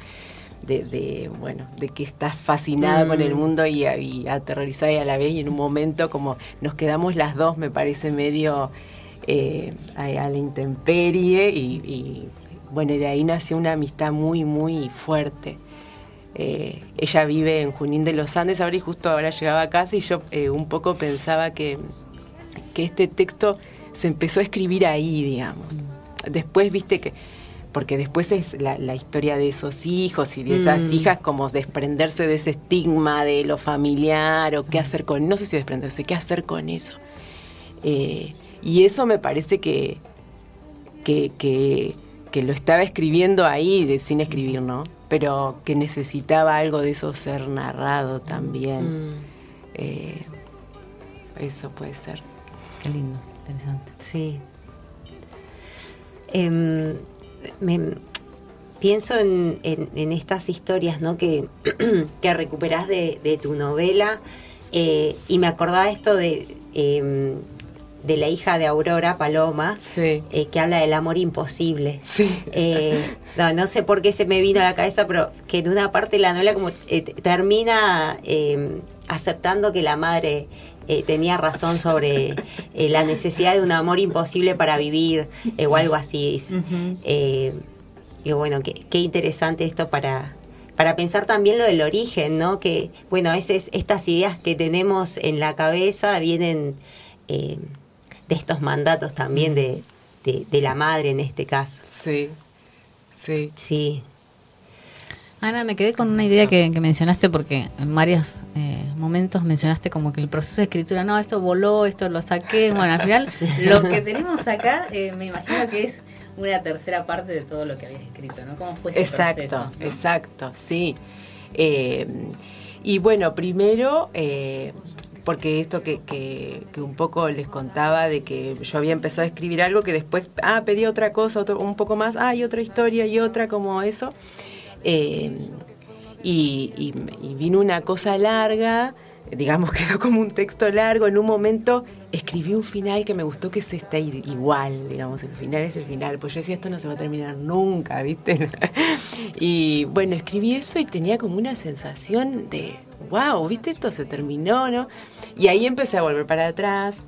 [0.67, 3.39] de, bueno, de que estás fascinada con el mm.
[3.39, 3.87] mundo y,
[4.27, 7.71] aterrorizada y a la vez y en un momento como nos quedamos las dos, me
[7.71, 8.71] parece medio
[9.27, 12.29] eh, a, la intemperie y,
[12.73, 15.57] bueno, de ahí nació una amistad muy, muy fuerte.
[16.35, 19.97] Eh, ella vive en Junín de los Andes ahora y justo ahora llegaba a casa
[19.97, 21.79] y yo eh, un poco pensaba que,
[22.75, 23.59] que este texto
[23.93, 25.79] se empezó a escribir ahí, digamos.
[25.79, 26.33] Mm.
[26.33, 27.13] Después, viste que
[27.73, 30.93] porque después es la, historia de esos hijos y de esas mm.
[30.95, 35.47] hijas como desprenderse de ese estigma de lo familiar o qué hacer con, no sé
[35.47, 36.95] si desprenderse, qué hacer con eso.
[37.85, 39.99] Eh, y eso me parece que,
[41.05, 41.95] que, que,
[42.35, 44.85] lo estaba escribiendo ahí de, sin escribir, ¿no?
[45.09, 49.11] Pero que necesitaba algo de eso ser narrado también.
[49.11, 49.15] Mm.
[49.75, 50.23] Eh,
[51.39, 52.21] eso puede ser.
[52.83, 53.93] Qué lindo, interesante.
[53.99, 54.39] Sí.
[56.33, 56.99] Em,
[57.61, 57.97] me
[58.81, 59.61] pienso en,
[60.13, 61.17] estas historias ¿no?
[61.17, 61.49] que,
[62.21, 64.21] que recuperás de, tu novela
[64.73, 67.37] eh, y me acordaba esto de, em,
[68.03, 72.01] de la hija de Aurora, Paloma, eh, que habla del amor imposible.
[72.53, 73.17] Eh,
[73.55, 76.17] no, sé por qué se me vino a la cabeza, pero que en una parte
[76.17, 76.71] de la novela como
[77.23, 80.49] termina em, aceptando que la madre
[80.91, 82.35] eh, tenía razón sobre
[82.75, 85.29] eh, la necesidad de un amor imposible para vivir
[85.59, 86.43] eh, o algo así.
[87.05, 90.35] y bueno, qué, interesante esto para,
[90.77, 92.59] para pensar también lo del origen, ¿no?
[92.59, 96.75] Que, bueno, a veces estas ideas que tenemos en la cabeza vienen
[98.29, 99.83] de estos mandatos también de,
[100.25, 101.85] de, la madre en este caso.
[101.89, 102.31] Sí,
[103.15, 103.51] sí.
[103.55, 104.03] Sí.
[105.41, 110.13] Ana, me quedé con una idea que, mencionaste porque en varios eh, momentos mencionaste como
[110.13, 112.73] que el proceso de escritura, no, esto voló, esto lo saqué.
[112.73, 116.03] Bueno, al final lo que tenemos acá eh, me imagino que es
[116.37, 118.57] una tercera parte de todo lo que habías escrito, ¿no?
[118.57, 119.71] ¿Cómo fue ese exacto, proceso?
[119.81, 120.97] Exacto, sí.
[121.55, 122.07] Eh,
[122.83, 124.11] y bueno, primero,
[125.29, 129.61] porque esto que, que, un poco les contaba de que yo había empezado a escribir
[129.61, 133.21] algo que después, ah, pedí otra cosa, un poco más, ah, y otra historia y
[133.21, 134.15] otra como eso.
[134.85, 135.37] Eh,
[136.23, 136.95] y,
[137.37, 138.95] vino una cosa larga,
[139.31, 141.07] digamos, quedó como un texto largo.
[141.07, 145.31] En un momento escribí un final que me gustó que se esté igual, digamos, el
[145.31, 146.19] final es el final.
[146.19, 148.49] Pues yo decía, esto no se va a terminar nunca, ¿viste?
[149.41, 152.77] y bueno, escribí eso y tenía como una sensación de,
[153.11, 153.71] wow, ¿viste?
[153.71, 154.89] Esto se terminó, ¿no?
[155.37, 157.07] Y ahí empecé a volver para atrás.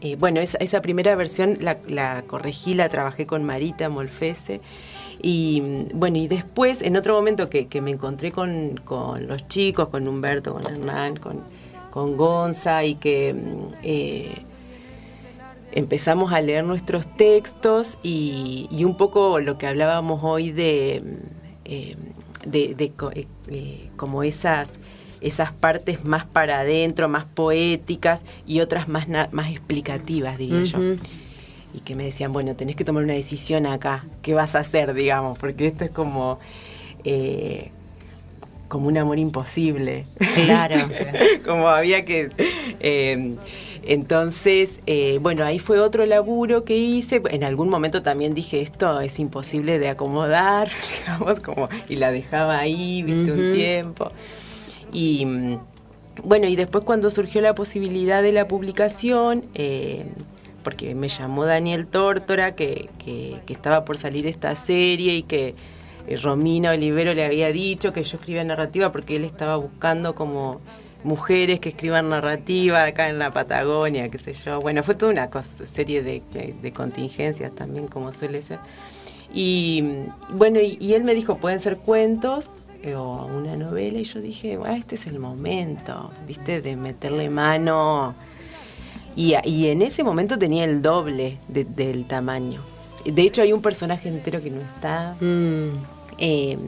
[0.00, 4.60] Eh, bueno, esa, primera versión la, la corregí, la trabajé con Marita Molfese.
[5.26, 8.78] Y bueno, y después, en otro momento que, me encontré con,
[9.26, 11.44] los chicos, con Humberto, con Hernán, con,
[11.94, 13.36] con Gonza, y que
[13.84, 14.42] eh,
[15.70, 21.04] empezamos a leer nuestros textos y, un poco lo que hablábamos hoy de,
[21.64, 21.94] eh,
[22.44, 22.92] de,
[23.46, 24.80] eh, como esas
[25.20, 30.78] esas partes más para adentro, más poéticas y otras más, más explicativas, diría yo.
[31.72, 34.94] Y que me decían, bueno, tenés que tomar una decisión acá, ¿qué vas a hacer,
[34.94, 35.38] digamos?
[35.38, 36.40] Porque esto es como...
[37.04, 37.70] Eh,
[38.74, 40.04] como un amor imposible.
[40.34, 40.74] Claro.
[41.46, 42.32] como había que...
[42.80, 43.36] Eh,
[43.84, 47.22] entonces, eh, bueno, ahí fue otro laburo que hice.
[47.30, 52.58] En algún momento también dije, esto es imposible de acomodar, digamos, como, y la dejaba
[52.58, 54.08] ahí, viste, un tiempo.
[54.92, 55.24] Y
[56.24, 59.46] bueno, y después cuando surgió la posibilidad de la publicación,
[60.64, 65.54] porque me llamó Daniel Tórtora, que, que, estaba por salir esta serie y que eh,
[66.22, 70.60] Romina Olivero le había dicho que yo escribía narrativa porque él estaba buscando como
[71.02, 74.60] mujeres que escriban narrativa acá en la Patagonia, qué sé yo.
[74.60, 78.58] Bueno, fue toda una serie de, contingencias también, como suele ser.
[79.32, 79.84] Y
[80.30, 84.56] bueno, y, él me dijo, pueden ser cuentos eh, o una novela, y yo dije,
[84.56, 86.60] bueno, este es el momento, ¿viste?
[86.60, 88.14] De meterle mano
[89.16, 92.60] y, en ese momento tenía el doble del tamaño.
[93.04, 95.14] De hecho, hay un personaje entero que no está.
[95.20, 95.93] Mm.
[96.18, 96.58] Eh,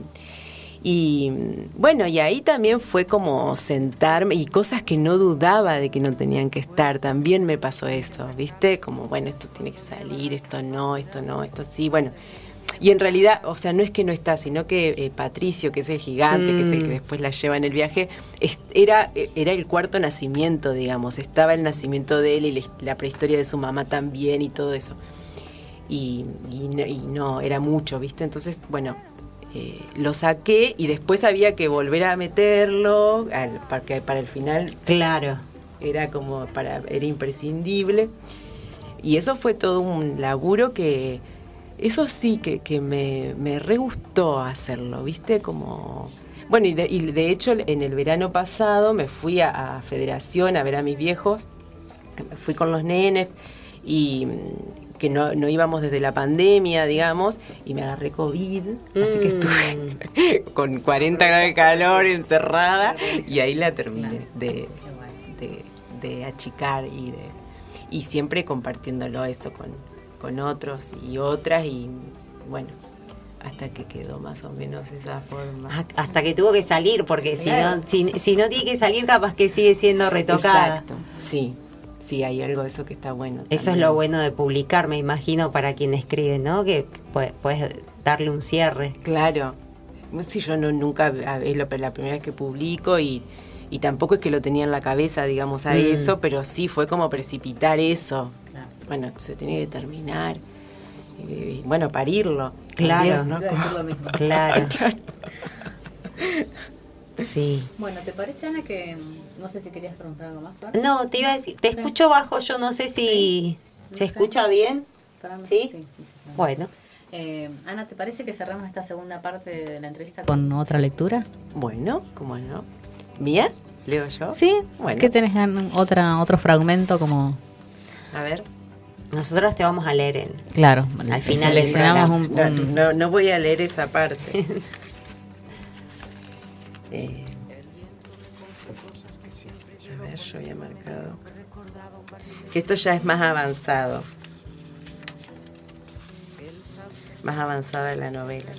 [0.82, 1.32] y
[1.76, 6.14] bueno, y ahí también fue como sentarme y cosas que no dudaba de que no
[6.16, 7.01] tenían que estar.
[7.01, 8.78] También me pasó eso, ¿viste?
[8.78, 11.88] Como, bueno, esto tiene que salir, esto no, esto no, esto sí.
[11.88, 12.12] Bueno,
[12.78, 15.80] y en realidad, o sea, no es que no está, sino que eh, Patricio, que
[15.80, 16.90] es el gigante, que es el que mm.
[16.90, 18.09] después la lleva en el viaje,
[18.74, 21.18] era, era el cuarto nacimiento, digamos.
[21.18, 24.94] Estaba el nacimiento de él y la prehistoria de su mamá también y todo eso.
[25.88, 26.24] Y,
[27.09, 28.24] no, era mucho, ¿viste?
[28.24, 28.97] Entonces, bueno,
[29.57, 33.27] eh, lo saqué y después había que volver a meterlo,
[33.71, 34.77] para, para el final.
[34.85, 35.39] Claro.
[35.81, 38.11] Era como, para, era imprescindible.
[39.03, 41.21] Y eso fue todo un laburo que,
[41.79, 45.41] eso sí que, que me, me re gustó hacerlo, ¿viste?
[45.41, 46.11] Como...
[46.49, 50.57] Bueno, y de, y de hecho en el verano pasado me fui a, a Federación
[50.57, 51.47] a ver a mis viejos,
[52.37, 53.35] fui con los nenes
[53.85, 54.27] y
[54.99, 58.62] que no, no, íbamos desde la pandemia, digamos, y me agarré COVID,
[58.94, 59.99] así que estuve
[60.47, 60.51] mm.
[60.55, 62.94] con 40 grados de calor encerrada
[63.26, 64.68] y ahí la terminé de,
[65.38, 65.64] de,
[66.01, 67.36] de, achicar y de
[67.90, 69.68] y siempre compartiéndolo eso con,
[70.20, 71.88] con otros y otras y
[72.49, 72.68] bueno,
[73.44, 75.68] hasta que quedó más o menos esa forma.
[75.70, 77.82] Ah, hasta que tuvo que salir, porque claro.
[77.86, 80.78] si, no, si, si, no tiene que salir, capaz que sigue siendo retocada.
[80.78, 81.55] Exacto, sí.
[81.99, 83.44] Sí, hay algo de eso que está bueno.
[83.51, 86.64] Eso es lo bueno de publicar, me imagino, para quien escribe, ¿no?
[86.64, 87.74] Que puedes,
[88.05, 88.92] darle un cierre.
[89.03, 89.55] Claro.
[90.20, 91.09] Sí, yo no, nunca,
[91.42, 93.22] es la primera vez que publico y,
[93.70, 95.78] y tampoco es que lo tenía en la cabeza, digamos, a mm.
[95.78, 98.30] eso, pero sí fue como precipitar eso.
[98.51, 98.68] Claro.
[98.86, 100.36] Bueno, se tenía que terminar.
[101.28, 102.53] Y, y, bueno, parirlo.
[102.76, 103.40] Claro, ¿no?
[103.40, 104.07] Lo mismo.
[104.12, 104.66] claro.
[104.76, 104.97] claro.
[107.18, 107.66] Sí.
[107.78, 108.97] Bueno, ¿te parece, Ana, que
[109.39, 110.55] no sé si querías preguntar algo más?
[110.57, 110.80] ¿para?
[110.80, 113.59] No, te iba a decir, te escucho bajo, yo no sé si
[113.91, 113.97] ¿Sí?
[113.97, 114.51] se no escucha sé.
[114.51, 114.87] bien.
[115.45, 115.68] ¿Sí?
[115.72, 115.87] sí, sí
[116.37, 116.68] bueno.
[117.12, 121.24] Eh, Ana, ¿te parece que cerramos esta segunda parte de la entrevista con otra lectura?
[121.55, 122.64] Bueno, ¿cómo no?
[123.18, 123.51] ¿Mía?
[123.87, 124.34] ¿Leo yo?
[124.34, 124.55] Sí.
[124.78, 125.01] Bueno.
[125.01, 125.32] ¿Qué tenés
[125.74, 127.37] otra, otro fragmento como...?
[128.14, 128.43] A ver.
[129.12, 130.32] Nosotros te vamos a leer en...
[130.53, 130.87] Claro.
[131.11, 132.74] Al final seleccionamos un, un...
[132.74, 134.45] No, no, voy a leer esa parte.
[136.91, 137.24] eh,
[139.97, 141.18] a ver, había marcado.
[142.53, 144.03] Que esto ya es más avanzado.
[147.22, 148.53] Más avanzada la novela.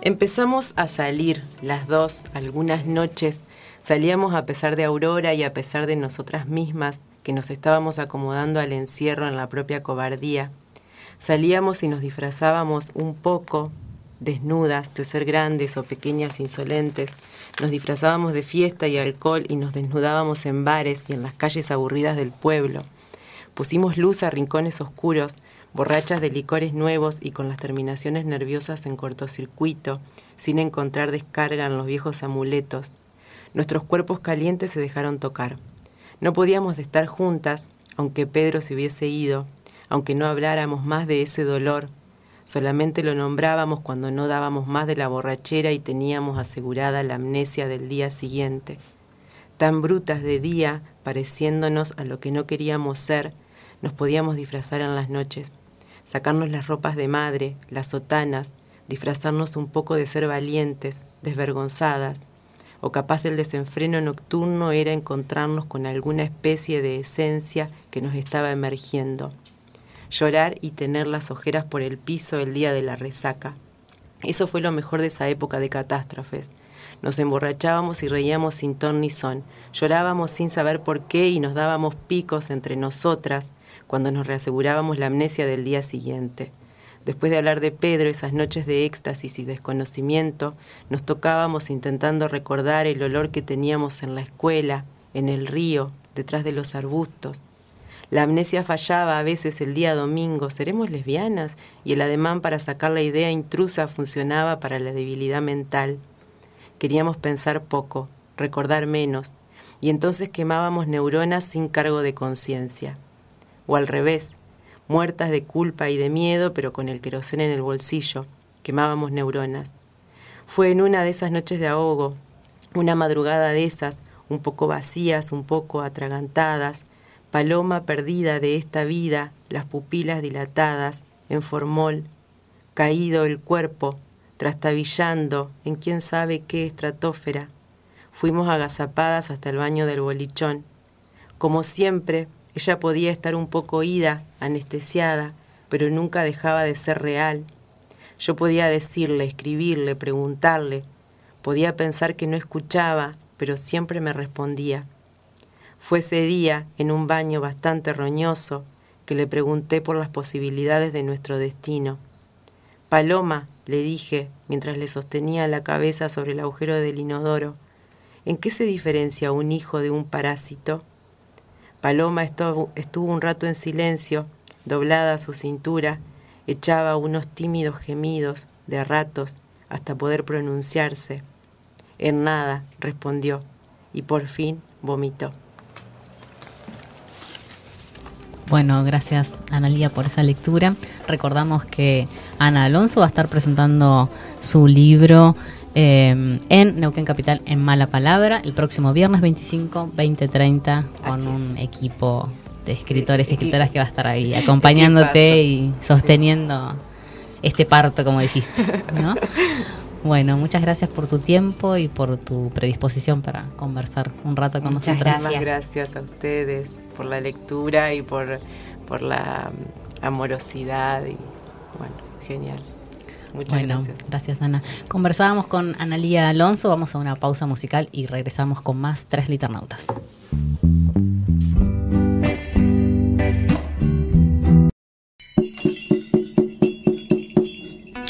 [0.00, 3.44] Empezamos a salir las dos algunas noches.
[3.80, 8.60] Salíamos a pesar de Aurora y a pesar de nosotras mismas, que nos estábamos acomodando
[8.60, 10.50] al encierro en la propia cobardía.
[11.18, 13.72] Salíamos y nos disfrazábamos un poco,
[14.20, 17.10] desnudas, de ser grandes o pequeñas insolentes.
[17.60, 21.70] Nos disfrazábamos de fiesta y alcohol y nos desnudábamos en bares y en las calles
[21.70, 22.82] aburridas del pueblo.
[23.54, 25.38] Pusimos luz a rincones oscuros,
[25.72, 30.00] borrachas de licores nuevos y con las terminaciones nerviosas en cortocircuito,
[30.36, 32.94] sin encontrar descarga en los viejos amuletos.
[33.54, 35.58] Nuestros cuerpos calientes se dejaron tocar.
[36.20, 39.46] No podíamos estar juntas, aunque Pedro se hubiese ido,
[39.88, 41.88] aunque no habláramos más de ese dolor,
[42.48, 47.68] solamente lo nombrábamos cuando no dábamos más de la borrachera y teníamos asegurada la amnesia
[47.68, 48.78] del día siguiente.
[49.58, 53.34] Tan brutas de día, pareciéndonos a lo que no queríamos ser,
[53.82, 55.56] nos podíamos disfrazar en las noches,
[56.04, 58.54] sacarnos las ropas de madre, las sotanas,
[58.88, 62.22] disfrazarnos un poco de ser valientes, desvergonzadas,
[62.80, 68.52] o capaz el desenfreno nocturno era encontrarnos con alguna especie de esencia que nos estaba
[68.52, 69.34] emergiendo.
[70.10, 73.54] Llorar y tener las ojeras por el piso el día de la resaca.
[74.22, 76.50] Eso fue lo mejor de esa época de catástrofes.
[77.02, 79.44] Nos emborrachábamos y reíamos sin ton ni son.
[79.72, 83.52] Llorábamos sin saber por qué y nos dábamos picos entre nosotras
[83.86, 86.50] cuando nos reasegurábamos la amnesia del día siguiente.
[87.04, 90.54] Después de hablar de Pedro, esas noches de éxtasis y desconocimiento,
[90.90, 94.84] nos tocábamos intentando recordar el olor que teníamos en la escuela,
[95.14, 97.44] en el río, detrás de los arbustos.
[98.10, 101.58] La amnesia fallaba a veces el día domingo, ¿seremos lesbianas?
[101.84, 105.98] Y el ademán para sacar la idea intrusa funcionaba para la debilidad mental.
[106.78, 109.34] Queríamos pensar poco, recordar menos,
[109.82, 112.96] y entonces quemábamos neuronas sin cargo de conciencia.
[113.66, 114.36] O al revés,
[114.88, 118.24] muertas de culpa y de miedo, pero con el queroseno en el bolsillo,
[118.62, 119.74] quemábamos neuronas.
[120.46, 122.14] Fue en una de esas noches de ahogo,
[122.74, 124.00] una madrugada de esas,
[124.30, 126.86] un poco vacías, un poco atragantadas,
[127.30, 132.04] paloma perdida de esta vida, las pupilas dilatadas, en formol,
[132.74, 133.98] caído el cuerpo,
[134.36, 137.48] trastabillando en quién sabe qué estratosfera.
[138.12, 140.64] Fuimos agazapadas hasta el baño del bolichón.
[141.36, 145.34] Como siempre, ella podía estar un poco ida, anestesiada,
[145.68, 147.44] pero nunca dejaba de ser real.
[148.18, 150.82] Yo podía decirle, escribirle, preguntarle.
[151.42, 154.86] Podía pensar que no escuchaba, pero siempre me respondía.
[155.78, 158.64] Fue ese día, en un baño bastante roñoso,
[159.06, 161.98] que le pregunté por las posibilidades de nuestro destino.
[162.88, 167.54] Paloma, le dije, mientras le sostenía la cabeza sobre el agujero del inodoro,
[168.24, 170.82] ¿en qué se diferencia un hijo de un parásito?
[171.80, 174.26] Paloma estuvo, un rato en silencio,
[174.64, 176.00] doblada a su cintura,
[176.46, 181.22] echaba unos tímidos gemidos de ratos hasta poder pronunciarse.
[181.98, 183.42] En nada, respondió,
[183.92, 185.32] y por fin vomitó.
[188.48, 190.74] Bueno, gracias Analía por esa lectura.
[191.06, 194.08] Recordamos que Ana Alonso va a estar presentando
[194.40, 195.36] su libro
[195.74, 202.30] eh, en Neuquén Capital en Mala Palabra el próximo viernes 25, 2030 con un equipo
[202.64, 206.74] de escritores y escritoras que va a estar ahí acompañándote y sosteniendo
[207.42, 208.62] este parto, como dijiste.
[209.02, 209.14] ¿no?
[210.04, 214.74] Bueno, muchas gracias por tu tiempo y por tu predisposición para conversar un rato con
[214.74, 215.20] muchas nosotros.
[215.20, 215.40] Gracias.
[215.40, 218.38] gracias a ustedes por la lectura y por,
[218.86, 221.16] por la mm, amorosidad y
[221.78, 221.94] bueno,
[222.26, 222.58] genial.
[223.34, 223.98] Muchas gracias.
[224.08, 224.62] Gracias, Ana.
[224.88, 229.86] Conversábamos con Analía Alonso, vamos a una pausa musical y regresamos con más Tres Liternautas.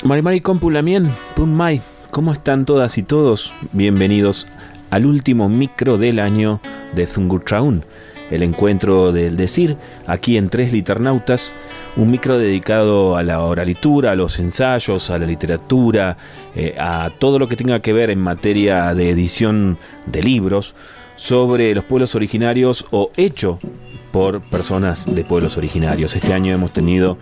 [0.09, 1.07] Marimari Compulamien,
[1.37, 3.53] Mai, ¿cómo están todas y todos?
[3.73, 4.47] Bienvenidos
[4.89, 6.63] al último micro del año
[6.95, 7.85] de Zungutraun,
[8.31, 11.53] el encuentro del decir, aquí en Tres Liternautas,
[11.95, 16.17] un micro dedicado a la oralitura, a los ensayos, a la literatura,
[16.57, 20.75] eh, a todo lo que tenga que ver en materia de edición de libros
[21.17, 23.59] sobre los pueblos originarios o hecho
[24.11, 26.17] por personas de pueblos originarios.
[26.17, 27.19] Este año hemos tenido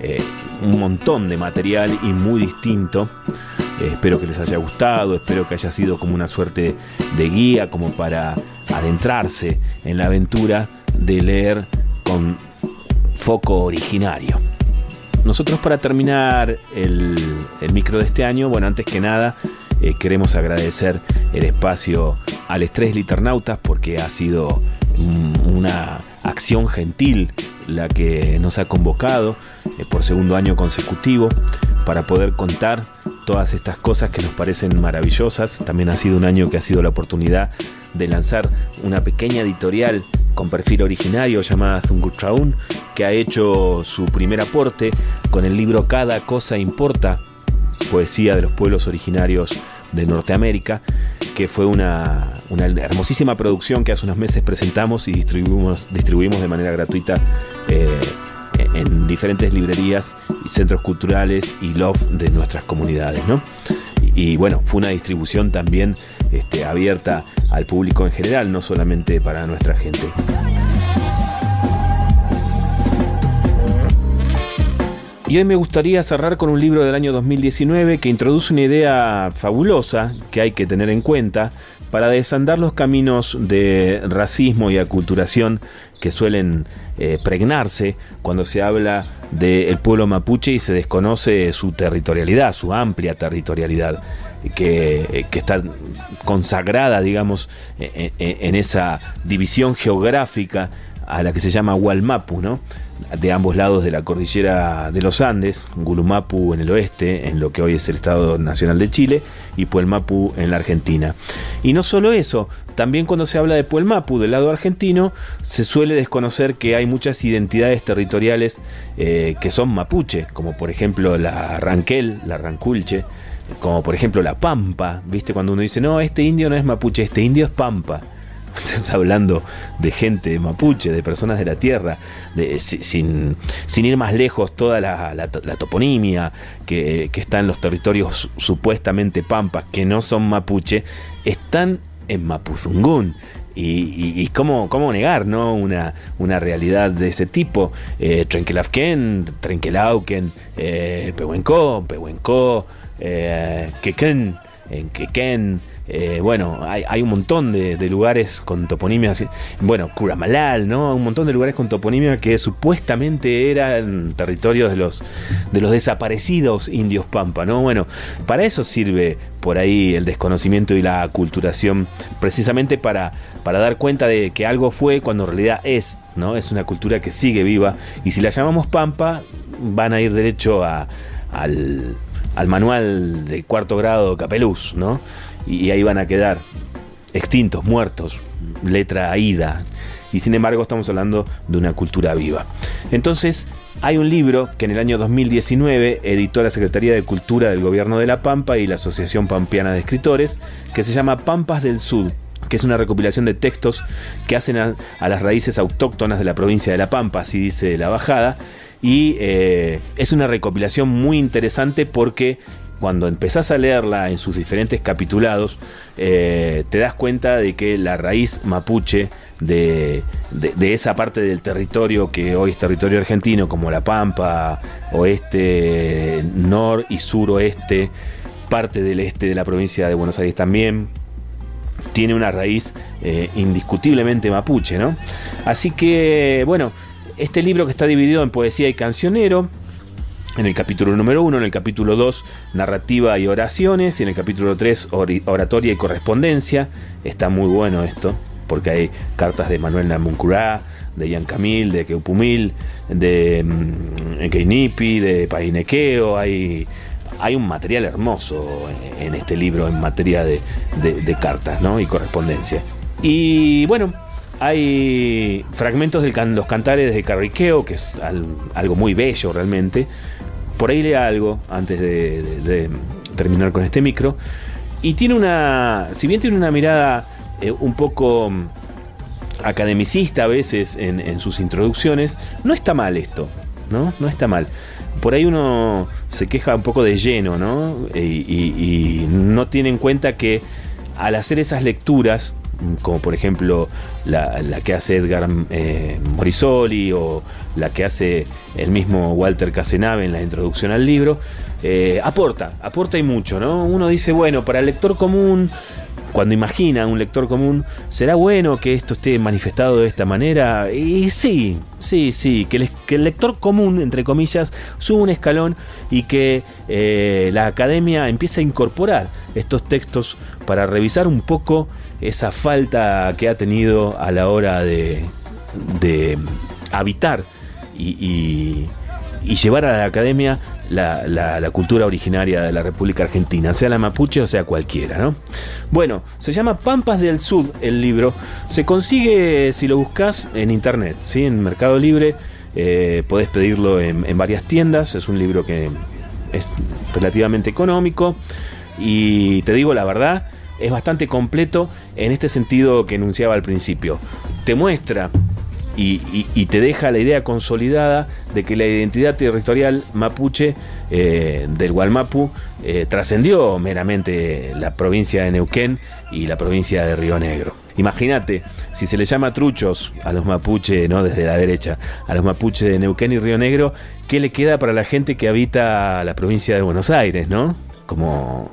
[0.00, 0.22] eh,
[0.62, 3.08] un montón de material y muy distinto.
[3.80, 6.76] Eh, espero que les haya gustado, espero que haya sido como una suerte
[7.16, 8.36] de guía, como para
[8.74, 10.68] adentrarse en la aventura
[10.98, 11.64] de leer
[12.04, 12.36] con
[13.14, 14.38] foco originario.
[15.24, 17.16] Nosotros para terminar el,
[17.72, 19.36] micro de este año, bueno, antes que nada,
[19.82, 20.98] eh, queremos agradecer
[21.32, 22.14] el espacio
[22.48, 24.62] al Estrés Liternautas porque ha sido
[25.46, 27.32] una acción gentil
[27.66, 31.28] la que nos ha convocado eh, por segundo año consecutivo
[31.84, 32.84] para poder contar
[33.26, 35.58] todas estas cosas que nos parecen maravillosas.
[35.64, 37.50] También ha sido un año que ha sido la oportunidad
[37.94, 38.48] de lanzar
[38.82, 40.02] una pequeña editorial
[40.34, 42.54] con perfil originario llamada Zungutraun,
[42.94, 44.90] que ha hecho su primer aporte
[45.30, 47.18] con el libro Cada cosa importa,
[47.90, 49.50] poesía de los pueblos originarios
[49.92, 50.82] de Norteamérica,
[51.36, 56.70] que fue una, hermosísima producción que hace unos meses presentamos y distribuimos, distribuimos de manera
[56.70, 57.14] gratuita
[57.68, 57.88] eh,
[58.74, 63.26] en diferentes librerías y centros culturales y love de nuestras comunidades.
[63.28, 63.40] ¿no?
[64.14, 65.96] Y, bueno, fue una distribución también
[66.32, 70.08] este, abierta al público en general, no solamente para nuestra gente.
[75.30, 79.28] Y hoy me gustaría cerrar con un libro del año 2019 que introduce una idea
[79.32, 81.52] fabulosa que hay que tener en cuenta
[81.92, 85.60] para desandar los caminos de racismo y aculturación
[86.00, 86.66] que suelen
[86.98, 93.14] eh, pregnarse cuando se habla del pueblo mapuche y se desconoce su territorialidad, su amplia
[93.14, 94.02] territorialidad,
[94.54, 95.62] que, está
[96.24, 97.48] consagrada, digamos,
[97.78, 100.70] en, en esa división geográfica
[101.06, 102.60] a la que se llama Hualmapu, ¿no?
[103.18, 107.52] De ambos lados de la cordillera de los Andes, Gulumapu en el oeste, en lo
[107.52, 109.22] que hoy es el Estado Nacional de Chile,
[109.56, 111.14] y Puelmapu en la Argentina.
[111.62, 115.94] Y no solo eso, también cuando se habla de Puelmapu del lado argentino, se suele
[115.94, 118.60] desconocer que hay muchas identidades territoriales
[118.96, 123.04] eh, que son mapuche, como por ejemplo la Ranquel, la Ranculche,
[123.58, 125.32] como por ejemplo la Pampa, ¿viste?
[125.32, 128.00] Cuando uno dice, no, este indio no es mapuche, este indio es Pampa.
[128.56, 129.42] Estás hablando
[129.78, 131.98] de gente mapuche, de personas de la tierra,
[132.58, 133.36] sin,
[133.76, 135.28] ir más lejos, toda la,
[135.58, 136.32] toponimia
[136.66, 140.84] que, está en los territorios supuestamente pampas, que no son mapuche,
[141.24, 141.78] están
[142.08, 143.14] en Mapuzungún.
[143.62, 145.54] Y, cómo, cómo, negar ¿no?
[145.54, 147.72] una, una realidad de ese tipo.
[147.98, 152.66] Eh, Trenkelafken, Trenkelauken, eh, Pehuenco, Pehuenco,
[153.00, 154.36] eh, Quequén,
[154.70, 155.60] en Quequén,
[155.92, 159.12] eh, bueno, hay, un montón de, lugares con toponimia,
[159.60, 160.94] bueno, Curamalal, ¿no?
[160.94, 165.02] Un montón de lugares con toponimia que supuestamente eran territorios de los,
[165.50, 167.62] de los desaparecidos indios pampa, ¿no?
[167.62, 167.88] Bueno,
[168.24, 171.88] para eso sirve por ahí el desconocimiento y la aculturación,
[172.20, 173.10] precisamente para,
[173.42, 176.36] para dar cuenta de que algo fue cuando en realidad es, ¿no?
[176.36, 177.74] Es una cultura que sigue viva
[178.04, 179.22] y si la llamamos pampa,
[179.60, 180.86] van a ir derecho a,
[181.32, 181.96] al,
[182.36, 185.00] al manual de cuarto grado Capeluz, ¿no?
[185.50, 186.38] Y ahí van a quedar
[187.12, 188.20] extintos, muertos,
[188.64, 189.62] letra ida.
[190.12, 192.44] Y sin embargo estamos hablando de una cultura viva.
[192.90, 193.46] Entonces,
[193.80, 197.98] hay un libro que en el año 2019 editó la Secretaría de Cultura del Gobierno
[197.98, 200.38] de La Pampa y la Asociación Pampeana de Escritores,
[200.74, 202.12] que se llama Pampas del Sur
[202.48, 203.84] que es una recopilación de textos
[204.26, 207.88] que hacen a, las raíces autóctonas de la provincia de La Pampa, así dice la
[207.90, 208.38] bajada,
[208.82, 212.38] y eh, es una recopilación muy interesante porque
[212.80, 215.58] cuando empezás a leerla en sus diferentes capitulados,
[215.98, 222.10] eh, te das cuenta de que la raíz mapuche de, de, esa parte del territorio
[222.10, 224.60] que hoy es territorio argentino, como La Pampa,
[224.92, 227.90] oeste, nor y suroeste,
[228.48, 230.88] parte del este de la provincia de Buenos Aires también,
[231.92, 232.72] tiene una raíz
[233.02, 234.96] eh, indiscutiblemente mapuche, ¿no?
[235.44, 236.72] Así que, bueno,
[237.16, 239.48] este libro que está dividido en poesía y cancionero,
[240.36, 242.24] en el capítulo número 1, en el capítulo 2,
[242.54, 244.88] narrativa y oraciones, y en el capítulo 3,
[245.26, 246.68] oratoria y correspondencia.
[247.04, 248.14] Está muy bueno esto,
[248.46, 250.60] porque hay cartas de Manuel Namuncurá,
[250.96, 252.52] de Ian Camil, de Keupumil,
[252.88, 256.66] de mm, Keinipi, de Painequeo, hay
[257.18, 258.68] hay un material hermoso
[258.98, 260.40] en este libro en materia de,
[261.20, 261.80] cartas ¿no?
[261.80, 262.62] y correspondencia.
[263.02, 263.92] Y bueno,
[264.38, 267.92] hay fragmentos de los cantares de Carriqueo, que es
[268.54, 269.86] algo muy bello realmente.
[270.60, 272.70] Por ahí lea algo antes de,
[273.16, 274.16] terminar con este micro.
[274.80, 277.06] Y tiene una, si bien tiene una mirada
[277.40, 278.44] eh, un poco mm,
[279.42, 283.28] academicista a veces en, en, sus introducciones, no está mal esto,
[283.70, 283.92] ¿no?
[283.98, 284.46] No está mal
[285.00, 287.88] por ahí uno se queja un poco de lleno, ¿no?
[287.94, 290.42] Y, no tiene en cuenta que
[290.98, 292.34] al hacer esas lecturas,
[292.82, 293.68] como por ejemplo
[294.04, 297.22] la, que hace Edgar eh, Morisoli o
[297.56, 301.18] la que hace el mismo Walter Casenave en la introducción al libro,
[301.62, 303.64] eh, aporta, aporta y mucho, ¿no?
[303.64, 305.50] Uno dice, bueno, para el lector común
[306.12, 310.72] cuando imagina un lector común, ¿será bueno que esto esté manifestado de esta manera?
[310.72, 315.56] Y sí, sí, sí, que el, lector común, entre comillas, suba un escalón
[315.90, 321.68] y que eh, la academia empiece a incorporar estos textos para revisar un poco
[322.00, 325.04] esa falta que ha tenido a la hora de,
[326.72, 327.22] habitar
[327.76, 328.66] y,
[329.22, 330.38] y llevar a la academia
[330.70, 335.14] la, cultura originaria de la República Argentina, sea la mapuche o sea cualquiera, ¿no?
[335.70, 338.12] Bueno, se llama Pampas del Sur el libro.
[338.48, 341.24] Se consigue, si lo buscas, en internet, ¿sí?
[341.24, 342.14] En Mercado Libre.
[342.56, 344.94] Eh, podés pedirlo en, en varias tiendas.
[344.94, 345.68] Es un libro que
[346.32, 346.48] es
[346.94, 348.14] relativamente económico.
[348.78, 350.28] Y te digo la verdad,
[350.60, 353.98] es bastante completo en este sentido que enunciaba al principio.
[354.44, 355.10] Te muestra
[355.76, 360.54] y, te deja la idea consolidada de que la identidad territorial mapuche
[360.90, 362.30] eh, del Gualmapu
[362.62, 365.78] eh, trascendió meramente la provincia de Neuquén
[366.12, 367.54] y la provincia de Río Negro.
[367.76, 368.42] Imagínate,
[368.72, 371.02] si se le llama truchos a los mapuches, ¿no?
[371.02, 373.72] Desde la derecha, a los mapuches de Neuquén y Río Negro,
[374.06, 377.56] ¿qué le queda para la gente que habita la provincia de Buenos Aires, ¿no?
[377.86, 378.50] Como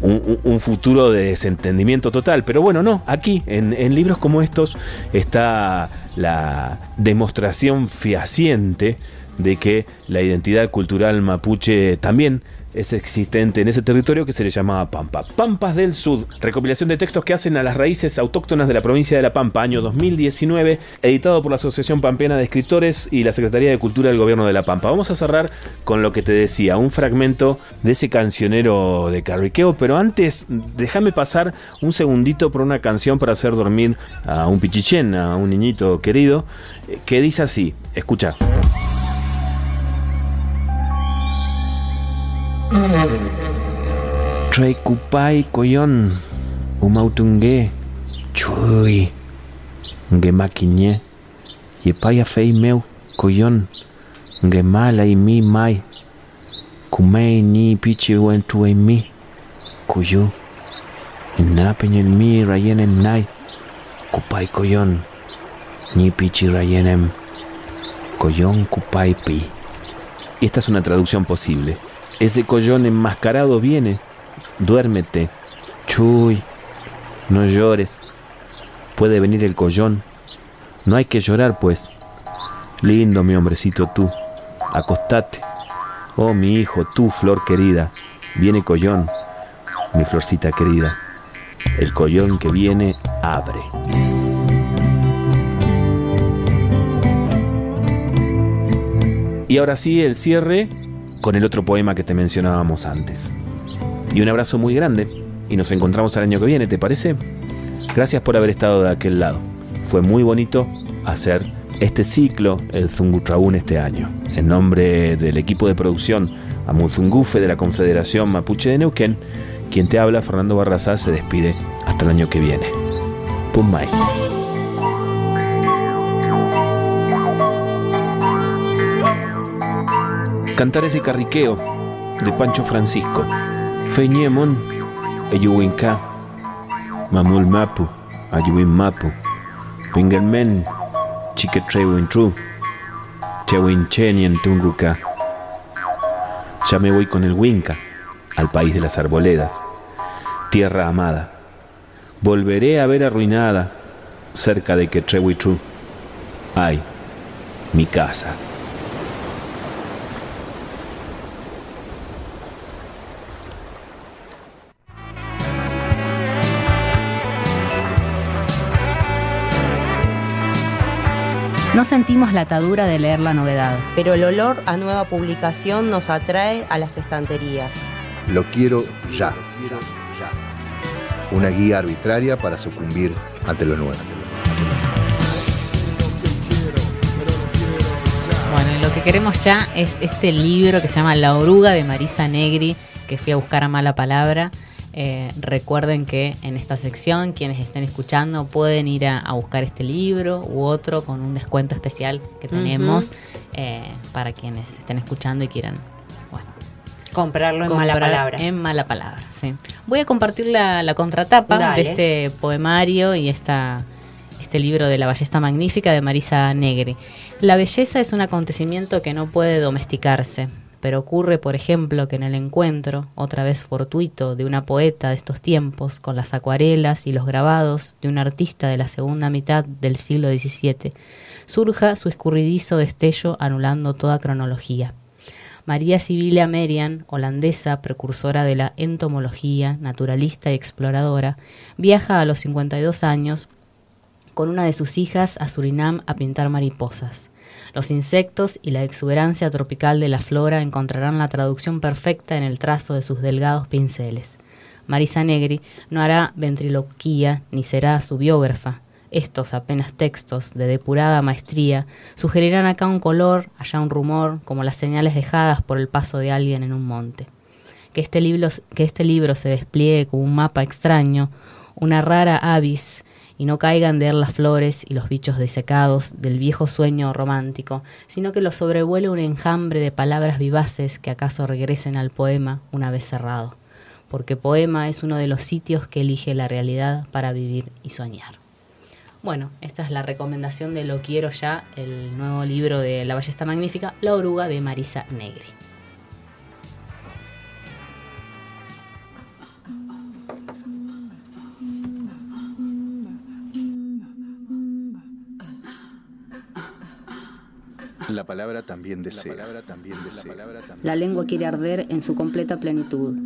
[0.00, 2.44] un, futuro de desentendimiento total.
[2.44, 4.76] Pero bueno, no, aquí en, libros como estos
[5.12, 8.96] está la demostración fehaciente
[9.38, 12.42] de que la identidad cultural mapuche también
[12.74, 15.22] es existente en ese territorio que se le llamaba Pampa.
[15.36, 19.16] Pampas del Sur, recopilación de textos que hacen a las raíces autóctonas de la provincia
[19.16, 23.70] de La Pampa, año 2019, editado por la Asociación Pampeana de Escritores y la Secretaría
[23.70, 24.90] de Cultura del Gobierno de La Pampa.
[24.90, 25.50] Vamos a cerrar
[25.84, 31.12] con lo que te decía, un fragmento de ese cancionero de Carriqueo, pero antes déjame
[31.12, 33.96] pasar un segundito por una canción para hacer dormir
[34.26, 36.44] a un pichichén, a un niñito querido,
[36.88, 38.34] eh, que dice así, escucha.
[44.50, 46.10] Tray kupai koyon
[46.82, 47.70] umautunge
[48.34, 49.12] chui
[50.14, 51.00] nge makinye
[51.84, 52.82] ye paya fei meu
[53.16, 53.66] koyon
[54.44, 55.80] nge mala i mi mai.
[56.90, 59.06] Kumei ni pichi wentu e mi.
[59.86, 60.28] Kuyu
[61.38, 63.24] inapenyen mi rayenem nai.
[64.12, 64.98] Kupai koyon
[65.96, 67.08] ni pichi rayenem
[68.18, 69.42] koyon kupai pi.
[70.40, 71.76] Esta es una traducción posible
[72.20, 73.98] ese collón enmascarado viene.
[74.58, 75.28] Duérmete.
[75.86, 76.42] Chuy.
[77.28, 77.90] No llores.
[78.94, 80.02] Puede venir el collón.
[80.86, 81.88] No hay que llorar, pues.
[82.82, 84.10] Lindo, mi hombrecito, tú.
[84.72, 85.40] Acostate.
[86.16, 87.90] Oh, mi hijo, tú, flor querida.
[88.36, 89.06] Viene collón,
[89.94, 90.96] mi florcita querida.
[91.78, 93.60] El collón que viene abre.
[99.48, 100.68] Y ahora sí, el cierre
[101.24, 103.32] con el otro poema que te mencionábamos antes.
[104.14, 105.08] Y un abrazo muy grande
[105.48, 107.16] y nos encontramos el año que viene, ¿te parece?
[107.96, 109.38] Gracias por haber estado de aquel lado.
[109.88, 110.66] Fue muy bonito
[111.06, 114.10] hacer este ciclo, el Zungutraún, este año.
[114.36, 116.30] En nombre del equipo de producción
[116.66, 119.16] Amuzungufe de la Confederación Mapuche de Neuquén,
[119.70, 121.54] quien te habla, Fernando Barraza, se despide
[121.86, 122.66] hasta el año que viene.
[123.54, 123.88] Pumay.
[130.56, 131.58] Cantares de Carriqueo,
[132.22, 133.24] de Pancho Francisco.
[133.92, 134.56] Feñemon,
[135.32, 135.98] Eyuwinka,
[137.10, 137.88] Mamul Mapu,
[138.30, 139.10] Ayuin Mapu,
[139.92, 140.64] Pingermen,
[141.34, 142.32] Chiquetrewin Tru,
[143.46, 144.96] Chewin Chenien Tunguka.
[146.70, 147.76] Ya me voy con el Winca,
[148.36, 149.52] al país de las arboledas,
[150.52, 151.32] tierra amada.
[152.20, 153.72] Volveré a ver arruinada,
[154.34, 155.58] cerca de Quetrehuitru.
[156.54, 156.80] Ay,
[157.72, 158.36] mi casa.
[171.84, 173.78] No sentimos la atadura de leer la novedad.
[173.94, 177.74] Pero el olor a nueva publicación nos atrae a las estanterías.
[178.26, 179.34] Lo quiero ya.
[181.30, 183.12] Una guía arbitraria para sucumbir
[183.46, 183.98] ante lo nuevo.
[188.54, 191.84] Bueno, y lo que queremos ya es este libro que se llama La oruga de
[191.84, 194.52] Marisa Negri, que fui a buscar a mala palabra.
[194.96, 199.82] Eh, recuerden que en esta sección quienes estén escuchando pueden ir a, a buscar este
[199.82, 203.10] libro u otro con un descuento especial que tenemos
[203.54, 205.74] eh, para quienes estén escuchando y quieran
[206.30, 206.46] bueno,
[207.12, 208.38] Comprarlo en mala palabra.
[208.38, 209.56] En mala palabra, sí.
[209.88, 211.82] Voy a compartir la, la contratapa Dale.
[211.82, 213.84] de este poemario y esta,
[214.40, 216.96] este libro de La Ballesta Magnífica de Marisa Negri.
[217.40, 220.48] La belleza es un acontecimiento que no puede domesticarse,
[220.84, 225.14] pero ocurre, por ejemplo, que en el encuentro, otra vez fortuito, de una poeta de
[225.14, 229.64] estos tiempos con las acuarelas y los grabados de un artista de la segunda mitad
[229.64, 230.92] del siglo XVII,
[231.46, 234.92] surja su escurridizo destello anulando toda cronología.
[235.64, 241.38] María Sibylla Merian, holandesa, precursora de la entomología, naturalista y exploradora,
[241.78, 243.48] viaja a los 52 años
[244.34, 247.30] con una de sus hijas a Surinam a pintar mariposas.
[247.74, 252.60] Los insectos y la exuberancia tropical de la flora encontrarán la traducción perfecta en el
[252.60, 254.38] trazo de sus delgados pinceles.
[254.86, 255.60] Marisa Negri
[255.90, 258.80] no hará ventriloquía ni será su biógrafa.
[259.10, 264.76] Estos apenas textos de depurada maestría sugerirán acá un color, allá un rumor, como las
[264.76, 267.26] señales dejadas por el paso de alguien en un monte.
[267.92, 271.30] Que este libro, que este libro se despliegue como un mapa extraño,
[271.74, 273.04] una rara avis,
[273.36, 277.82] y no caigan de él las flores y los bichos desecados del viejo sueño romántico,
[278.06, 282.90] sino que lo sobrevuele un enjambre de palabras vivaces que acaso regresen al poema una
[282.90, 283.56] vez cerrado,
[284.08, 288.38] porque poema es uno de los sitios que elige la realidad para vivir y soñar.
[289.22, 293.46] Bueno, esta es la recomendación de Lo Quiero Ya, el nuevo libro de La Ballesta
[293.46, 295.46] Magnífica, La Oruga de Marisa Negri.
[308.08, 309.34] La palabra también desea.
[309.66, 310.34] también desea.
[310.82, 313.16] La lengua quiere arder en su completa plenitud.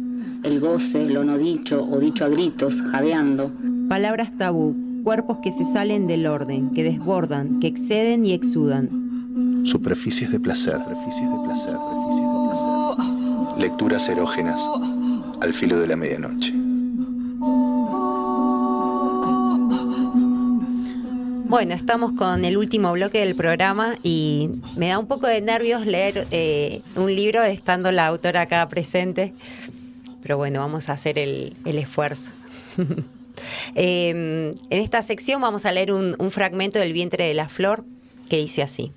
[0.44, 3.50] El goce, lo no dicho o dicho a gritos, jadeando,
[3.88, 9.64] Palabras tabú, cuerpos que se salen del orden, que desbordan, que exceden y exudan.
[9.64, 10.74] Superficies de placer.
[10.74, 11.72] Superficies de placer.
[11.72, 13.58] Superficies de placer.
[13.58, 14.68] Lecturas erógenas
[15.40, 16.67] al filo de la medianoche.
[21.48, 25.86] Bueno, estamos con el último bloque del programa y me da un poco de nervios
[25.86, 29.32] leer eh, un libro estando la autora acá presente,
[30.20, 32.32] pero bueno, vamos a hacer el, esfuerzo.
[33.76, 37.84] Eh, en esta sección vamos a leer un, un fragmento del vientre de la flor
[38.28, 38.90] que dice así.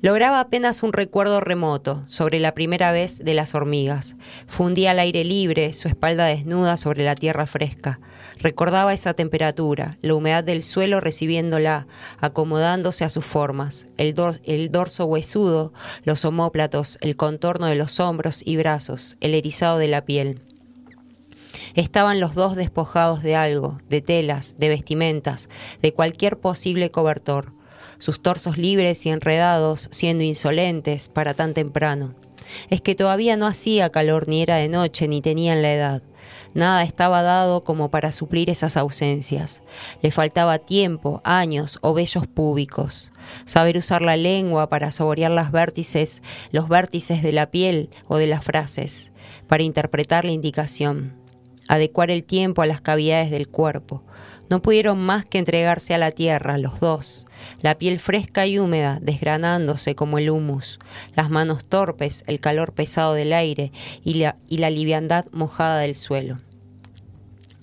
[0.00, 4.14] Lograba apenas un recuerdo remoto sobre la primera vez de las hormigas.
[4.46, 7.98] Fundía al aire libre, su espalda desnuda sobre la tierra fresca.
[8.42, 11.86] Recordaba esa temperatura, la humedad del suelo recibiéndola,
[12.18, 18.00] acomodándose a sus formas, el, dor- el dorso huesudo, los omóplatos, el contorno de los
[18.00, 20.40] hombros y brazos, el erizado de la piel.
[21.74, 25.48] Estaban los dos despojados de algo, de telas, de vestimentas,
[25.80, 27.52] de cualquier posible cobertor,
[27.98, 32.14] sus torsos libres y enredados, siendo insolentes para tan temprano.
[32.70, 36.02] Es que todavía no hacía calor ni era de noche ni tenían la edad.
[36.54, 39.62] Nada estaba dado como para suplir esas ausencias.
[40.02, 43.12] Le faltaba tiempo, años o vellos púbicos.
[43.44, 48.26] Saber usar la lengua para saborear las vértices, los vértices de la piel o de
[48.26, 49.12] las frases,
[49.46, 51.22] para interpretar la indicación
[51.68, 54.02] adecuar el tiempo a las cavidades del cuerpo.
[54.52, 57.26] No pudieron más que entregarse a la tierra, los dos,
[57.62, 60.78] la piel fresca y húmeda, desgranándose como el humus,
[61.16, 63.72] las manos torpes, el calor pesado del aire
[64.04, 66.38] y la, y la liviandad mojada del suelo.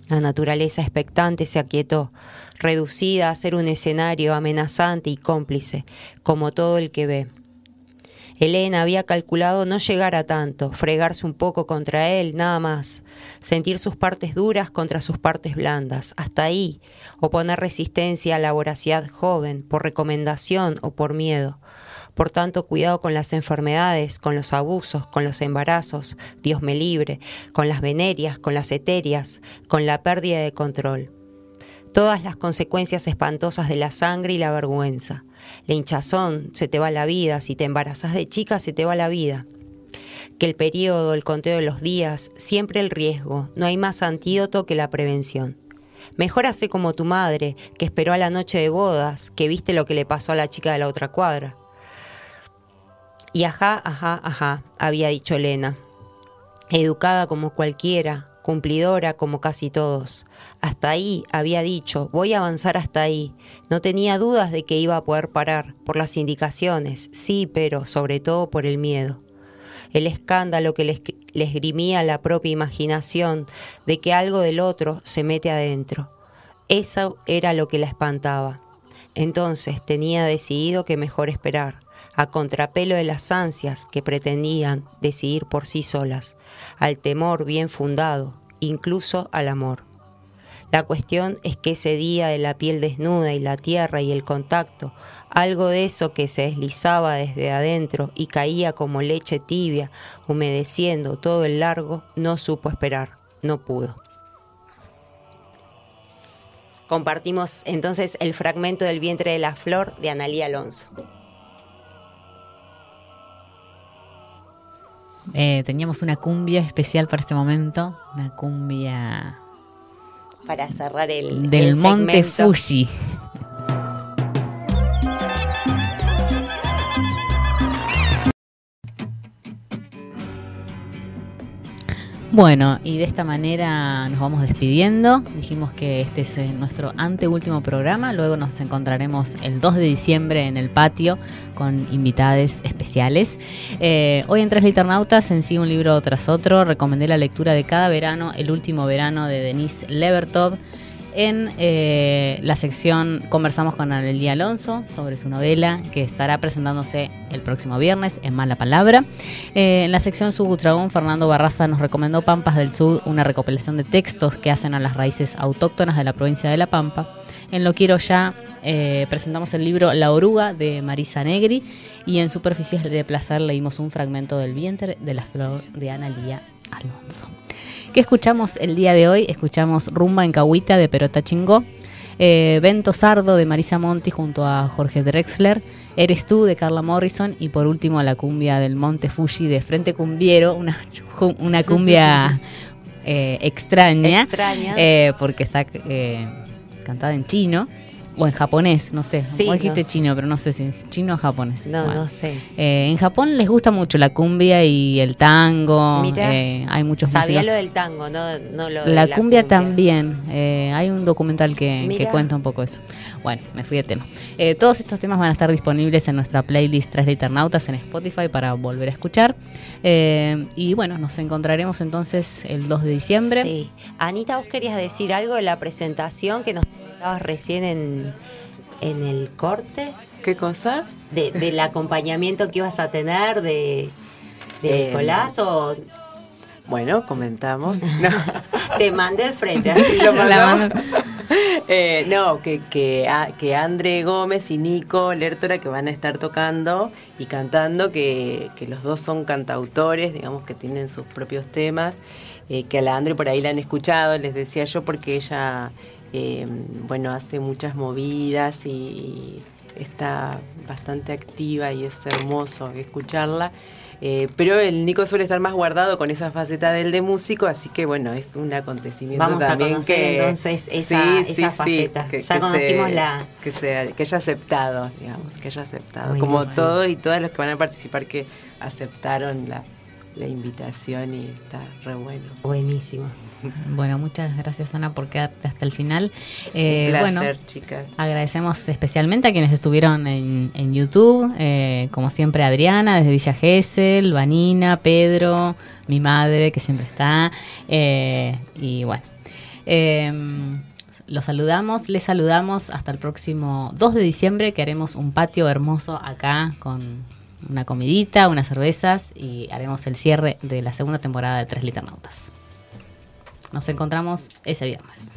[0.08, 2.12] La naturaleza expectante se aquietó,
[2.58, 5.86] reducida a ser un escenario amenazante y cómplice,
[6.24, 7.28] como todo el que ve.
[8.40, 13.04] Elena había calculado no llegar a tanto, fregarse un poco contra él, nada más,
[13.42, 16.80] sentir sus partes duras contra sus partes blandas, hasta ahí,
[17.20, 21.60] o poner resistencia a la voracidad joven, por recomendación o por miedo.
[22.14, 27.20] Por tanto, cuidado con las enfermedades, con los abusos, con los embarazos, Dios me libre,
[27.52, 31.12] con las venerias, con las eterias, con la pérdida de control.
[31.94, 35.26] Todas las consecuencias espantosas de la sangre y la vergüenza.
[35.68, 38.96] La hinchazón, se te va la vida, si te embarazas de chica, se te va
[38.96, 39.46] la vida.
[40.38, 44.66] Que el periodo, el conteo de los días, siempre el riesgo, no hay más antídoto
[44.66, 45.58] que la prevención.
[46.18, 49.86] Mejor hace como tu madre, que esperó a la noche de bodas, que viste lo
[49.86, 51.58] que le pasó a la chica de la otra cuadra.
[53.34, 55.78] Y ajá, ajá, ajá, había dicho Elena.
[56.70, 60.26] Educada como cualquiera, cumplidora como casi todos.
[60.62, 63.34] Hasta ahí, había dicho, voy a avanzar hasta ahí.
[63.70, 68.20] No tenía dudas de que iba a poder parar, por las indicaciones, sí, pero sobre
[68.20, 69.22] todo por el miedo.
[69.92, 71.02] El escándalo que les,
[71.54, 73.48] grimía la propia imaginación
[73.86, 76.12] de que algo del otro se mete adentro.
[76.68, 78.62] Eso era lo que la espantaba.
[79.16, 81.80] Entonces tenía decidido que mejor esperar
[82.20, 86.36] a contrapelo de las ansias que pretendían decidir por sí solas,
[86.78, 89.86] al temor bien fundado, incluso al amor.
[90.70, 94.26] La cuestión es que ese día de la piel desnuda y la tierra y el
[94.26, 94.92] contacto,
[95.30, 99.90] algo de eso que se deslizaba desde adentro y caía como leche tibia,
[100.28, 103.12] humedeciendo todo el largo, no supo esperar,
[103.44, 103.96] no pudo.
[106.90, 110.88] Compartimos entonces el fragmento del vientre de la flor de Analía Alonso.
[115.34, 119.40] Eh, teníamos una cumbia especial para este momento, una cumbia
[120.46, 122.24] para cerrar el del el Monte.
[122.24, 122.88] Fuji.
[132.32, 135.22] Bueno, y de esta manera nos vamos despidiendo.
[135.36, 138.14] Dijimos que este es eh, nuestro anteúltimo programa.
[138.14, 141.18] Luego nos encontraremos el 2 de diciembre en el patio
[141.56, 143.40] con invitades especiales.
[143.80, 147.64] Eh, hoy en Tres Liternautas, en sí un libro tras otro, recomendé la lectura de
[147.64, 150.60] cada verano, el último verano de Denise Levertov.
[151.14, 157.42] En eh, la sección conversamos con Anelia Alonso sobre su novela que estará presentándose el
[157.42, 159.06] próximo viernes en Mala Palabra.
[159.56, 163.84] Eh, en la sección Subutragón, Fernando Barraza nos recomendó Pampas del Sur, una recopilación de
[163.84, 167.10] textos que hacen a las raíces autóctonas de la provincia de La Pampa.
[167.52, 171.64] En Lo Quiero Ya eh, presentamos el libro La Oruga de Marisa Negri
[172.06, 176.44] y en Superficies de Placer leímos un fragmento del vientre de la flor de Analía
[176.72, 177.28] Alonso.
[177.94, 179.26] ¿Qué escuchamos el día de hoy?
[179.28, 181.64] Escuchamos Rumba en Cahuita de Perota Chingó,
[182.20, 185.64] eh, Vento Sardo de Marisa Monti junto a Jorge Drexler,
[185.96, 189.94] Eres tú de Carla Morrison y por último la cumbia del Monte Fuji de Frente
[189.94, 190.80] Cumbiero, una,
[191.40, 192.40] una cumbia
[193.06, 194.76] eh, extraña, Extraña.
[194.78, 196.28] eh, porque está eh,
[196.86, 197.68] cantada en chino
[198.20, 199.24] o en japonés, no sé.
[199.24, 199.92] Sí, Vos dijiste no sé.
[199.92, 201.68] chino, pero no sé si chino o japonés.
[201.68, 202.04] No, Bueno.
[202.04, 202.36] no sé.
[202.58, 206.04] Eh, en Japón les gusta mucho la cumbia y el tango.
[206.16, 207.46] Eh, hay muchos Sabía músicos.
[207.46, 210.22] lo del tango, no, no lo de La, cumbia, también.
[210.30, 212.80] eh, hay un documental que, que cuenta un poco eso.
[213.24, 214.06] Bueno, me fui de tema.
[214.38, 218.28] Eh, todos estos temas van a estar disponibles en nuestra playlist Tres Liternautas en Spotify
[218.30, 219.36] para volver a escuchar.
[219.84, 223.44] Eh, y bueno, nos encontraremos entonces el 2 de diciembre.
[223.44, 223.70] Sí.
[223.98, 228.09] Anita, vos querías decir algo de la presentación que nos contabas recién en,
[228.82, 229.92] en el corte,
[230.24, 230.84] ¿Qué cosa?
[231.12, 233.90] de- del acompañamiento que ibas a tener de,
[234.62, 235.76] de Eh, Nicolás o
[236.68, 237.78] Bueno, comentamos.
[238.02, 238.10] No.
[238.78, 240.60] te mandé al frente, así Lo La mandamos.
[240.70, 240.82] mano-
[241.72, 246.18] Eh, no, que, que, a- que André Gómez y Nico Lertora que van a estar
[246.18, 252.00] tocando y cantando, que, que los dos son cantautores, digamos que tienen sus propios temas,
[252.50, 255.72] eh, que a la Andre por ahí la han escuchado, les decía yo, porque ella,
[256.14, 256.48] eh,
[256.88, 259.44] bueno, hace muchas movidas y, y
[259.78, 263.52] está bastante activa y es hermoso escucharla.
[264.02, 267.68] Eh, pero el Nico suele estar más guardado con esa faceta del de músico, así
[267.68, 272.08] que bueno, es un acontecimiento Vamos a también conocer que entonces esa- esa faceta.
[272.22, 276.18] Ya conocimos la- que, se, que haya aceptado, digamos, que haya aceptado.
[276.18, 278.26] Como todos y todas los que van a participar que
[278.62, 279.64] aceptaron la,
[280.16, 282.24] la invitación y está re bueno.
[282.44, 283.04] Buenísimo.
[283.70, 286.12] Bueno, muchas gracias Ana por quedarte hasta el final.
[286.54, 287.94] Eh, Un placer, bueno, chicas.
[287.98, 294.14] Agradecemos especialmente a quienes estuvieron en, en YouTube, eh, como siempre Adriana desde Villa Gesell,
[294.14, 295.56] Vanina, Pedro,
[295.88, 297.32] mi madre que siempre está,
[297.68, 299.04] eh, y bueno,
[299.66, 300.12] eh,
[301.08, 306.00] los saludamos, les saludamos hasta el próximo 2 de diciembre que haremos un patio hermoso
[306.04, 307.04] acá con
[307.50, 312.32] una comidita, unas cervezas y haremos el cierre de la segunda temporada de Tres Liternautas.
[313.52, 315.12] Nos encontramos ese viernes.